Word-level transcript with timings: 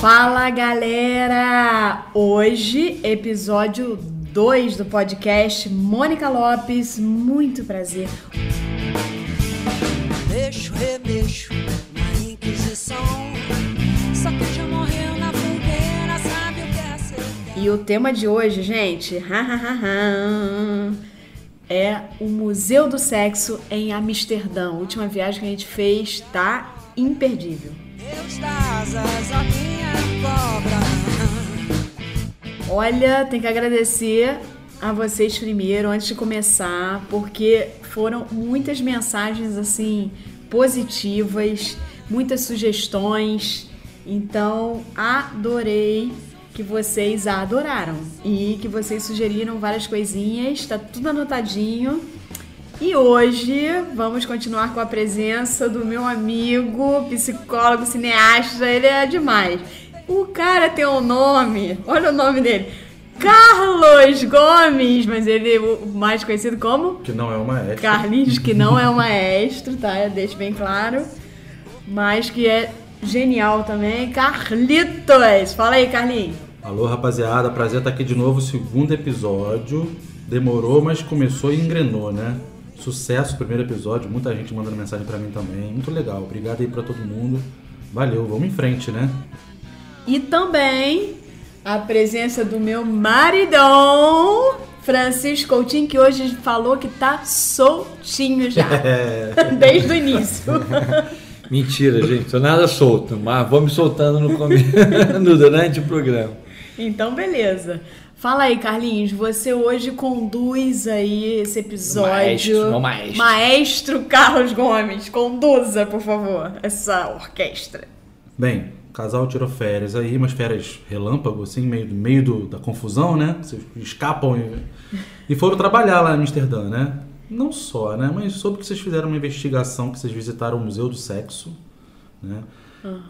Fala 0.00 0.48
galera! 0.48 2.06
Hoje, 2.14 2.98
episódio 3.02 3.98
2 4.32 4.78
do 4.78 4.86
podcast 4.86 5.68
Mônica 5.68 6.26
Lopes. 6.26 6.98
Muito 6.98 7.64
prazer. 7.64 8.08
Mexo, 10.30 10.72
remexo 10.72 11.52
na 11.92 12.30
Inquisição. 12.30 12.96
Só 14.14 14.30
que 14.30 14.54
já 14.54 14.62
morreu 14.68 15.16
na 15.18 15.30
fogueira, 15.34 16.18
sabe 16.18 16.62
o 16.62 16.72
que 16.72 16.78
é 16.78 16.96
ser. 16.96 17.60
E 17.60 17.68
o 17.68 17.76
tema 17.76 18.10
de 18.10 18.26
hoje, 18.26 18.62
gente, 18.62 19.22
é 21.68 22.00
o 22.18 22.24
Museu 22.26 22.88
do 22.88 22.98
Sexo 22.98 23.60
em 23.70 23.92
Amsterdã. 23.92 24.68
A 24.68 24.72
última 24.72 25.06
viagem 25.06 25.40
que 25.40 25.46
a 25.46 25.50
gente 25.50 25.66
fez 25.66 26.20
tá 26.32 26.74
imperdível. 26.96 27.72
Deus 27.98 28.38
das 28.38 28.94
asas. 28.94 29.69
Olha, 32.68 33.24
tem 33.24 33.40
que 33.40 33.46
agradecer 33.46 34.38
a 34.80 34.92
vocês 34.92 35.38
primeiro, 35.38 35.88
antes 35.88 36.06
de 36.06 36.14
começar, 36.14 37.04
porque 37.10 37.68
foram 37.82 38.26
muitas 38.30 38.80
mensagens 38.80 39.56
assim 39.56 40.10
positivas, 40.48 41.76
muitas 42.08 42.42
sugestões. 42.42 43.68
Então, 44.06 44.82
adorei 44.96 46.12
que 46.54 46.62
vocês 46.62 47.26
adoraram 47.26 47.96
e 48.24 48.58
que 48.60 48.68
vocês 48.68 49.02
sugeriram 49.02 49.58
várias 49.58 49.86
coisinhas, 49.86 50.64
tá 50.66 50.78
tudo 50.78 51.08
anotadinho. 51.08 52.00
E 52.80 52.96
hoje 52.96 53.68
vamos 53.94 54.24
continuar 54.24 54.72
com 54.72 54.80
a 54.80 54.86
presença 54.86 55.68
do 55.68 55.84
meu 55.84 56.02
amigo, 56.02 57.04
psicólogo, 57.10 57.84
cineasta, 57.84 58.64
ele 58.66 58.86
é 58.86 59.04
demais. 59.04 59.60
O 60.08 60.24
cara 60.24 60.70
tem 60.70 60.86
um 60.86 61.02
nome, 61.02 61.78
olha 61.86 62.08
o 62.08 62.12
nome 62.12 62.40
dele. 62.40 62.68
Carlos 63.18 64.24
Gomes, 64.24 65.04
mas 65.04 65.26
ele 65.26 65.56
é 65.56 65.60
o 65.60 65.86
mais 65.88 66.24
conhecido 66.24 66.56
como 66.56 67.00
Que 67.00 67.12
não 67.12 67.30
é 67.30 67.36
uma 67.36 67.52
maestro. 67.52 67.82
Carlinhos, 67.82 68.38
que 68.38 68.54
não 68.54 68.78
é 68.78 68.88
um 68.88 68.94
maestro, 68.96 69.76
tá? 69.76 69.98
Eu 70.00 70.08
deixo 70.08 70.38
bem 70.38 70.54
claro. 70.54 71.02
Mas 71.86 72.30
que 72.30 72.48
é 72.48 72.72
genial 73.02 73.62
também. 73.64 74.10
Carlitos! 74.10 75.52
Fala 75.54 75.74
aí, 75.76 75.88
Carlinhos. 75.88 76.36
Alô, 76.62 76.86
rapaziada. 76.86 77.50
Prazer 77.50 77.80
estar 77.80 77.90
aqui 77.90 78.04
de 78.04 78.14
novo. 78.14 78.40
Segundo 78.40 78.94
episódio. 78.94 79.94
Demorou, 80.26 80.80
mas 80.80 81.02
começou 81.02 81.52
e 81.52 81.60
engrenou, 81.60 82.10
né? 82.10 82.36
Sucesso, 82.80 83.36
primeiro 83.36 83.62
episódio. 83.62 84.08
Muita 84.10 84.34
gente 84.34 84.52
mandando 84.54 84.76
mensagem 84.76 85.04
pra 85.06 85.18
mim 85.18 85.30
também. 85.30 85.72
Muito 85.72 85.90
legal. 85.90 86.22
Obrigado 86.22 86.60
aí 86.60 86.66
pra 86.66 86.82
todo 86.82 86.96
mundo. 86.98 87.42
Valeu, 87.92 88.26
vamos 88.26 88.46
em 88.46 88.50
frente, 88.50 88.90
né? 88.90 89.08
E 90.06 90.18
também 90.18 91.14
a 91.64 91.78
presença 91.78 92.44
do 92.44 92.58
meu 92.58 92.84
maridão, 92.84 94.54
Francisco 94.82 95.48
Coutinho, 95.48 95.86
que 95.88 95.98
hoje 95.98 96.36
falou 96.42 96.76
que 96.76 96.88
tá 96.88 97.24
soltinho 97.24 98.50
já. 98.50 98.66
Desde 99.58 99.90
o 99.90 99.94
início. 99.94 100.44
Mentira, 101.50 102.00
gente, 102.06 102.30
tô 102.30 102.38
nada 102.38 102.68
solto, 102.68 103.16
mas 103.16 103.48
vou 103.50 103.60
me 103.60 103.68
soltando 103.70 104.20
no 104.20 104.36
começo, 104.38 104.64
no- 105.20 105.36
durante 105.36 105.80
o 105.80 105.82
programa. 105.82 106.32
Então, 106.78 107.12
beleza. 107.14 107.80
Fala 108.20 108.42
aí, 108.44 108.58
Carlinhos, 108.58 109.12
você 109.12 109.54
hoje 109.54 109.92
conduz 109.92 110.86
aí 110.86 111.40
esse 111.40 111.58
episódio. 111.60 112.10
Maestro, 112.12 112.70
meu 112.70 112.80
maestro. 112.80 113.16
Maestro 113.18 114.04
Carlos 114.04 114.52
Gomes, 114.52 115.08
conduza, 115.08 115.86
por 115.86 116.02
favor, 116.02 116.52
essa 116.62 117.08
orquestra. 117.14 117.88
Bem, 118.36 118.72
o 118.90 118.92
casal 118.92 119.26
tirou 119.26 119.48
férias 119.48 119.96
aí, 119.96 120.18
umas 120.18 120.32
férias 120.32 120.80
relâmpago, 120.86 121.42
assim, 121.44 121.62
meio, 121.62 121.86
meio 121.88 122.22
do- 122.22 122.46
da 122.46 122.58
confusão, 122.58 123.16
né? 123.16 123.36
Vocês 123.40 123.62
escapam 123.76 124.36
e, 124.36 125.02
e 125.32 125.34
foram 125.34 125.56
trabalhar 125.56 126.02
lá 126.02 126.10
em 126.14 126.18
Amsterdã, 126.18 126.64
né? 126.68 126.98
Não 127.30 127.50
só, 127.50 127.96
né? 127.96 128.10
Mas 128.14 128.34
soube 128.34 128.58
que 128.58 128.66
vocês 128.66 128.80
fizeram 128.80 129.08
uma 129.08 129.16
investigação, 129.16 129.90
que 129.92 129.98
vocês 129.98 130.12
visitaram 130.12 130.58
o 130.58 130.60
Museu 130.60 130.90
do 130.90 130.94
Sexo, 130.96 131.56
né? 132.22 132.42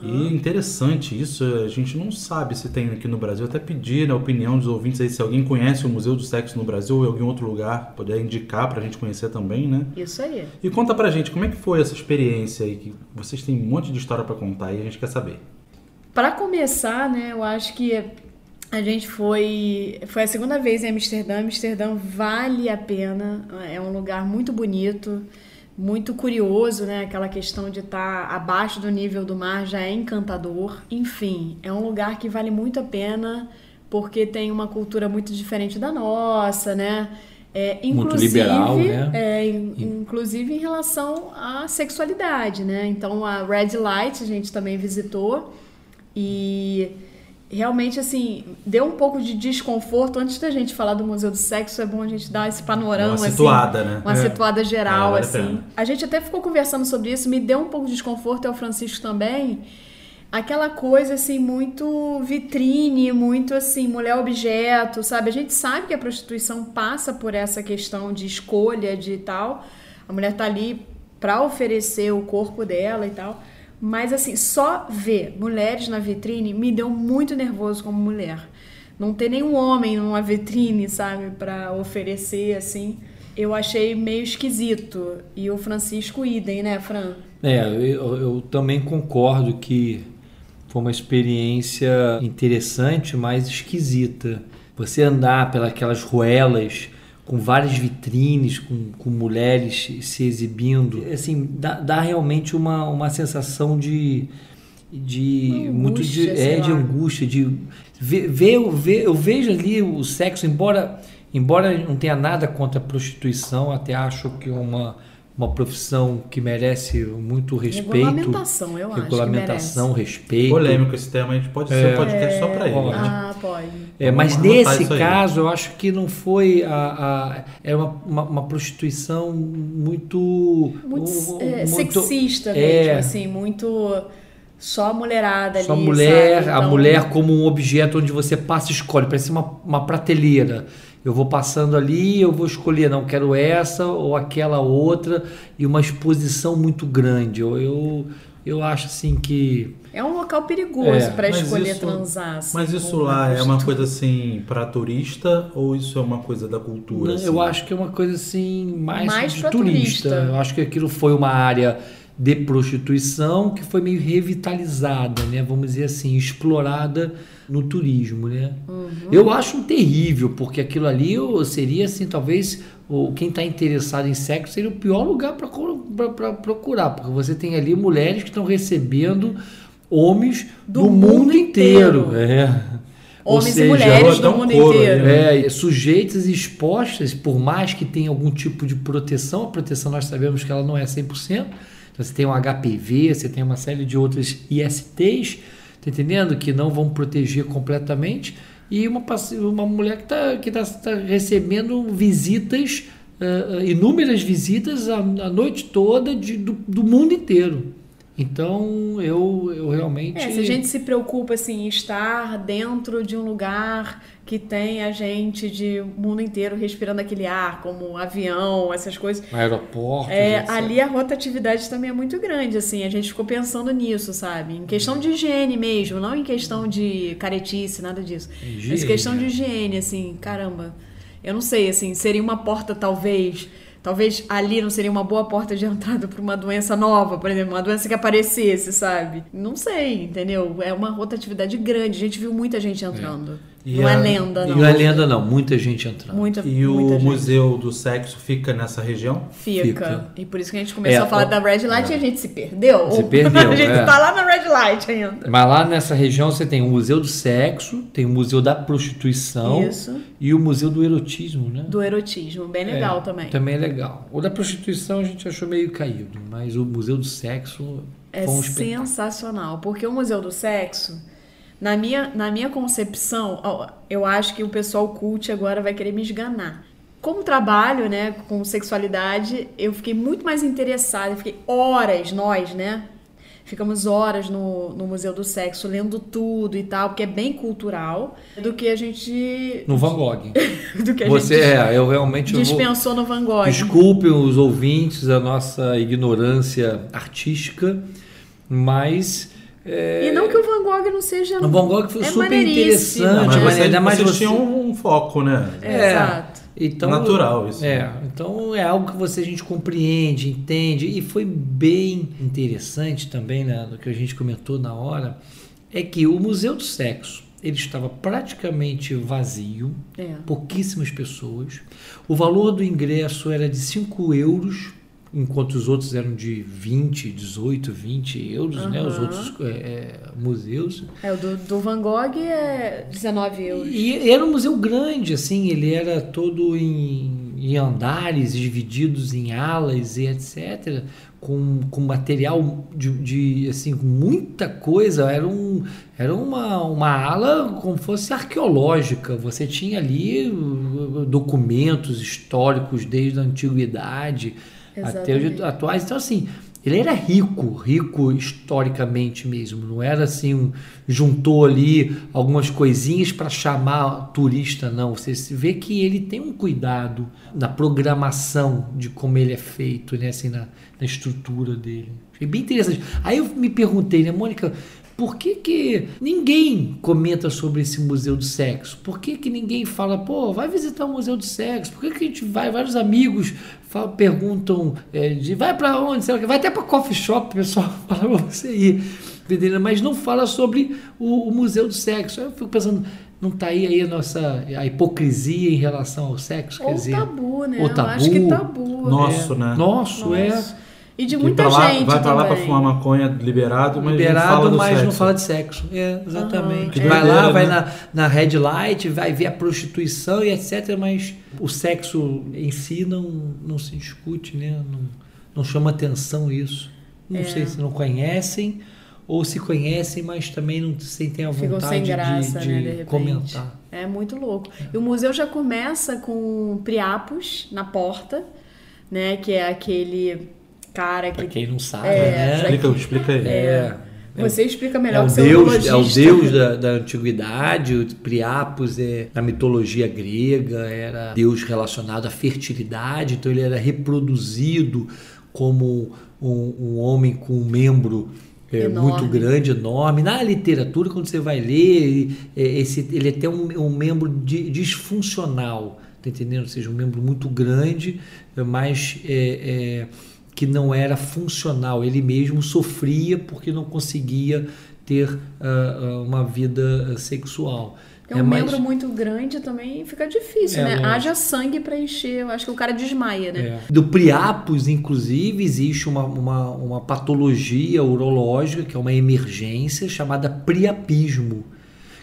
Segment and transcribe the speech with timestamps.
[0.02, 3.44] E interessante isso, a gente não sabe se tem aqui no Brasil.
[3.46, 6.64] Até pedir a opinião dos ouvintes aí, se alguém conhece o Museu do Sexo no
[6.64, 9.86] Brasil ou em algum outro lugar, poder indicar pra gente conhecer também, né?
[9.96, 10.46] Isso aí.
[10.62, 12.76] E conta pra gente, como é que foi essa experiência aí?
[12.76, 15.38] Que vocês têm um monte de história pra contar e a gente quer saber.
[16.12, 18.04] Para começar, né, eu acho que
[18.70, 21.40] a gente foi foi a segunda vez em Amsterdã.
[21.40, 25.22] Amsterdã vale a pena, é um lugar muito bonito,
[25.76, 27.04] muito curioso, né?
[27.04, 30.82] Aquela questão de estar abaixo do nível do mar já é encantador.
[30.90, 33.48] Enfim, é um lugar que vale muito a pena
[33.88, 37.08] porque tem uma cultura muito diferente da nossa, né?
[37.52, 39.10] É, Muito inclusive, liberal, né?
[39.12, 42.86] é, in- inclusive em relação à sexualidade, né?
[42.86, 45.52] Então a Red Light a gente também visitou
[46.14, 46.92] e
[47.50, 51.82] realmente assim deu um pouco de desconforto antes da gente falar do Museu do Sexo
[51.82, 54.00] é bom a gente dar esse panorama Uma assim, situada, né?
[54.04, 54.16] uma É.
[54.16, 55.64] situada geral É, vale a assim pena.
[55.76, 58.54] a gente até ficou conversando sobre isso me deu um pouco de desconforto é o
[58.54, 59.62] Francisco também
[60.30, 65.98] aquela coisa assim muito vitrine muito assim mulher objeto sabe a gente sabe que a
[65.98, 69.64] prostituição passa por essa questão de escolha de tal
[70.08, 70.86] a mulher tá ali
[71.18, 73.42] para oferecer o corpo dela e tal
[73.80, 78.48] mas assim só ver mulheres na vitrine me deu muito nervoso como mulher.
[78.98, 82.98] Não ter nenhum homem numa vitrine sabe para oferecer assim
[83.36, 85.18] eu achei meio esquisito.
[85.34, 87.14] E o Francisco idem né Fran?
[87.42, 90.04] É, eu, eu também concordo que
[90.68, 94.42] foi uma experiência interessante, mas esquisita.
[94.76, 96.90] Você andar pelas ruelas
[97.30, 103.78] com várias vitrines, com, com mulheres se exibindo, assim, dá, dá realmente uma, uma sensação
[103.78, 104.24] de
[104.92, 107.48] de Uma muito de, angústia, é, de angústia de
[108.00, 111.00] ver, ver, ver- eu vejo ali o sexo embora
[111.32, 114.96] embora não tenha nada contra a prostituição até acho que é uma
[115.38, 117.92] uma profissão que merece muito respeito.
[118.04, 120.50] Regulamentação eu acho regulamentação que respeito.
[120.50, 122.76] Polêmico esse tema, a gente pode ser um podcast só pra ele.
[122.92, 127.74] Ah pode é, mas Vamos nesse caso eu acho que não foi a, a é
[127.74, 130.18] uma, uma, uma prostituição muito
[130.84, 132.84] muito, um- é, muito- sexista é.
[132.84, 134.02] mesmo assim muito
[134.58, 136.50] só a mulherada Só ali a mulher, sabe?
[136.50, 140.66] a Então, mulher como um objeto onde você passa e escolhe, parece uma, uma prateleira.
[141.02, 145.22] Eu vou passando ali, eu vou escolher, não quero essa ou aquela outra,
[145.58, 147.40] e uma exposição muito grande.
[147.40, 148.06] Eu, eu,
[148.44, 149.74] eu acho assim que.
[149.92, 153.42] é um local perigoso É, pra mas escolher isso- transar assim, Mas isso lá é
[153.42, 157.10] uma coisa assim pra turista ou isso é uma coisa da cultura?
[157.10, 157.26] Não, assim?
[157.26, 160.08] Eu acho que é uma coisa assim mais, Mais de turista.
[160.08, 160.08] turista.
[160.08, 161.78] Eu acho que aquilo foi uma área
[162.18, 165.42] de prostituição que foi meio revitalizada, né?
[165.42, 167.14] Vamos dizer assim, explorada
[167.50, 168.52] no turismo, né?
[169.10, 174.14] Eu acho um terrível, porque aquilo ali seria assim, talvez o quem está interessado em
[174.14, 179.34] sexo seria o pior lugar para procurar, porque você tem ali mulheres que estão recebendo
[179.90, 182.06] homens do, Do mundo, mundo inteiro.
[182.08, 182.16] inteiro.
[182.16, 182.62] É.
[183.24, 185.04] Ou Homens e seja, mulheres dá do mundo couro aí, inteiro.
[185.04, 185.40] né?
[185.44, 190.06] é, sujeitas e expostas, por mais que tenha algum tipo de proteção, a proteção nós
[190.06, 191.06] sabemos que ela não é 100%.
[191.30, 191.46] Então,
[191.98, 195.38] você tem um HPV, você tem uma série de outras ISTs,
[195.80, 196.36] tá entendendo?
[196.36, 198.36] Que não vão proteger completamente.
[198.70, 199.04] E uma,
[199.40, 202.84] uma mulher que está que tá, tá recebendo visitas,
[203.20, 207.74] ah, inúmeras visitas a, a noite toda de, do, do mundo inteiro.
[208.18, 210.18] Então, eu, eu realmente.
[210.18, 214.84] É, se a gente se preocupa assim, em estar dentro de um lugar que tem
[214.84, 219.24] a gente de mundo inteiro respirando aquele ar, como avião, essas coisas.
[219.32, 220.12] Aeroportos.
[220.12, 224.54] É, ali a rotatividade também é muito grande, assim, a gente ficou pensando nisso, sabe?
[224.54, 228.28] Em questão de higiene mesmo, não em questão de caretice, nada disso.
[228.30, 229.26] Mas Higiene, questão de né?
[229.26, 230.74] higiene, assim, caramba.
[231.24, 233.48] Eu não sei, assim, seria uma porta talvez.
[233.82, 237.54] Talvez ali não seria uma boa porta de entrada para uma doença nova, por exemplo,
[237.54, 239.24] uma doença que aparecesse, sabe?
[239.32, 240.56] Não sei, entendeu?
[240.60, 241.96] É uma rotatividade grande.
[241.96, 243.38] A gente viu muita gente entrando.
[243.64, 244.56] E não é a- lenda, não.
[244.56, 245.24] Não é lenda, não.
[245.24, 246.16] Muita gente entrando.
[246.16, 247.04] Muita, E o muita gente.
[247.04, 249.24] Museu do Sexo fica nessa região?
[249.32, 249.62] Fica.
[249.66, 250.06] Fica.
[250.16, 251.94] E por isso que a gente começou É, a falar ó, da Red Light e
[251.94, 252.90] a gente se perdeu.
[252.90, 253.84] Se perdeu, a gente é.
[253.84, 255.28] tá lá na Red Light ainda.
[255.28, 259.62] Mas lá nessa região você tem o Museu do Sexo, tem o Museu da Prostituição
[259.62, 260.00] Isso.
[260.20, 261.64] e o Museu do Erotismo, né?
[261.68, 263.28] Do erotismo, bem legal É, também.
[263.28, 264.08] Também é legal.
[264.10, 267.80] O da prostituição a gente achou meio caído, mas o Museu do Sexo
[268.12, 271.00] É um sensacional, porque o Museu do Sexo,
[271.60, 275.92] na minha, na minha concepção, ó, eu acho que o pessoal cult agora vai querer
[275.92, 276.64] me esganar.
[277.02, 282.84] Como trabalho, né, com sexualidade, eu fiquei muito mais interessada, eu fiquei horas, nós, né,
[283.44, 288.16] ficamos horas no, no Museu do Sexo, lendo tudo e tal, porque é bem cultural,
[288.40, 289.64] do que a gente...
[289.66, 290.32] No Van Gogh.
[290.82, 292.42] do que a Você gente é, eu realmente vou...
[292.42, 293.44] dispensou no Van Gogh.
[293.44, 297.82] Desculpem os ouvintes a nossa ignorância artística,
[298.48, 299.30] mas
[299.64, 301.38] é, E não que o Van Gogh não seja...
[301.38, 303.42] o Van Gogh foi é super interessante, mas né?
[303.44, 305.50] mas ainda mais você- tinham um foco, né?
[305.62, 305.90] É.
[305.90, 306.40] Exato.
[306.62, 307.64] Então, Natural isso.
[307.64, 313.44] É, então é algo que você a gente compreende, entende e foi bem interessante também,
[313.44, 315.16] né, no que a gente comentou na hora,
[315.72, 320.08] é que o Museu do Sexo ele estava praticamente vazio, É.
[320.26, 321.60] pouquíssimas pessoas.
[322.06, 324.72] O valor do ingresso era de 5 euros,
[325.12, 328.80] enquanto os outros eram de 20, 18, 20 euros, né?
[328.80, 330.84] Os outros é, é, museus.
[331.02, 333.68] É, o do, do Van Gogh é 19 euros.
[333.72, 339.96] E era um museu grande, assim, ele era todo em, em andares, divididos em alas
[339.96, 340.84] e etc.,
[341.20, 345.10] com, com material de, de, assim, muita coisa.
[345.10, 345.64] Era, um,
[345.98, 349.16] era uma, uma ala como fosse arqueológica.
[349.16, 354.34] Você tinha ali uh, documentos históricos desde a antiguidade
[354.76, 355.42] até os Exatamente.
[355.42, 355.84] atuais.
[355.84, 356.28] Então, assim,
[356.64, 359.66] ele era rico, rico historicamente mesmo.
[359.66, 360.52] Não era assim, um,
[360.86, 364.94] juntou ali algumas coisinhas para chamar turista, não.
[364.94, 370.08] Você vê que ele tem um cuidado na programação de como ele é feito, né?
[370.08, 370.48] Assim, na,
[370.80, 371.92] na estrutura dele.
[372.14, 372.80] Achei bem interessante.
[373.04, 374.52] Aí eu me perguntei, né, Mônica,
[374.96, 378.78] por que, que ninguém comenta sobre esse museu do sexo?
[378.84, 381.72] Por que, que ninguém fala, pô, vai visitar o museu do sexo?
[381.72, 383.32] Por que, que a gente vai, vários amigos
[383.68, 386.04] fa- perguntam, é, de, vai para onde?
[386.04, 388.82] Sei lá, vai até para coffee shop, o pessoal fala pra você ir,
[389.24, 389.58] entendeu?
[389.58, 392.20] mas não fala sobre o, o museu do sexo.
[392.20, 392.84] Aí eu fico pensando,
[393.22, 396.62] não tá aí, aí a nossa a hipocrisia em relação ao sexo?
[396.62, 397.56] Ou quer dizer, tabu, né?
[397.58, 398.90] ou Eu acho que tabu.
[398.90, 399.54] Nosso, é, né?
[399.56, 400.44] Nosso, é.
[400.98, 404.26] E de muita pra lá- gente vai pra lá pra fumar maconha liberado, mas liberado,
[404.26, 404.96] não fala do mas não sexo.
[404.98, 405.64] fala de sexo.
[405.72, 406.78] É, exatamente.
[406.80, 407.04] Aham, vai é.
[407.04, 407.54] lá, vai Né?
[407.94, 410.76] na, na red light, vai ver a prostituição e etc.
[410.78, 413.02] Mas o sexo em si não,
[413.46, 414.62] não se discute, né?
[414.70, 414.80] Não,
[415.36, 416.70] não chama atenção isso.
[417.08, 417.24] Não É.
[417.24, 418.60] sei se não conhecem
[419.08, 422.62] ou se conhecem, mas também não sentem a Ficam vontade sem graça, de, né, de
[422.62, 422.84] de repente.
[422.86, 423.58] comentar.
[423.72, 424.50] É muito louco.
[424.72, 428.22] E o museu já começa com Priapos na porta,
[428.90, 429.16] né?
[429.16, 430.28] Que é aquele
[430.72, 431.30] cara Pra que.
[431.30, 432.36] quem não sabe, É, né?
[432.36, 433.26] Explica, explica aí.
[433.26, 433.76] É.
[434.16, 437.86] Você explica É melhor o que seu deus, é o deus da, da antiguidade, o
[437.94, 444.88] Priapos é na mitologia grega, era deus relacionado à fertilidade, então ele era reproduzido
[445.32, 448.10] como um, um homem com um membro
[448.52, 450.02] é, muito grande, enorme.
[450.02, 454.08] Na literatura, quando você vai ler, ele, é, esse, ele é até um, um membro
[454.24, 456.42] di- disfuncional, tá entendendo?
[456.42, 458.00] Ou seja, um membro muito grande,
[458.36, 459.86] é, mas é, é,
[460.34, 461.84] que não era funcional.
[461.84, 464.48] Ele mesmo sofria porque não conseguia
[464.86, 467.76] ter ah, uma vida ah, sexual.
[468.10, 470.70] É um membro muito grande também fica difícil, É, né?
[470.70, 470.88] lógico.
[470.88, 472.22] Haja sangue pra encher.
[472.22, 473.40] Eu acho que o cara desmaia, né?
[473.40, 473.60] É.
[473.70, 481.44] Do priapos, inclusive, existe uma, uma, uma patologia urológica, que é uma emergência, chamada priapismo,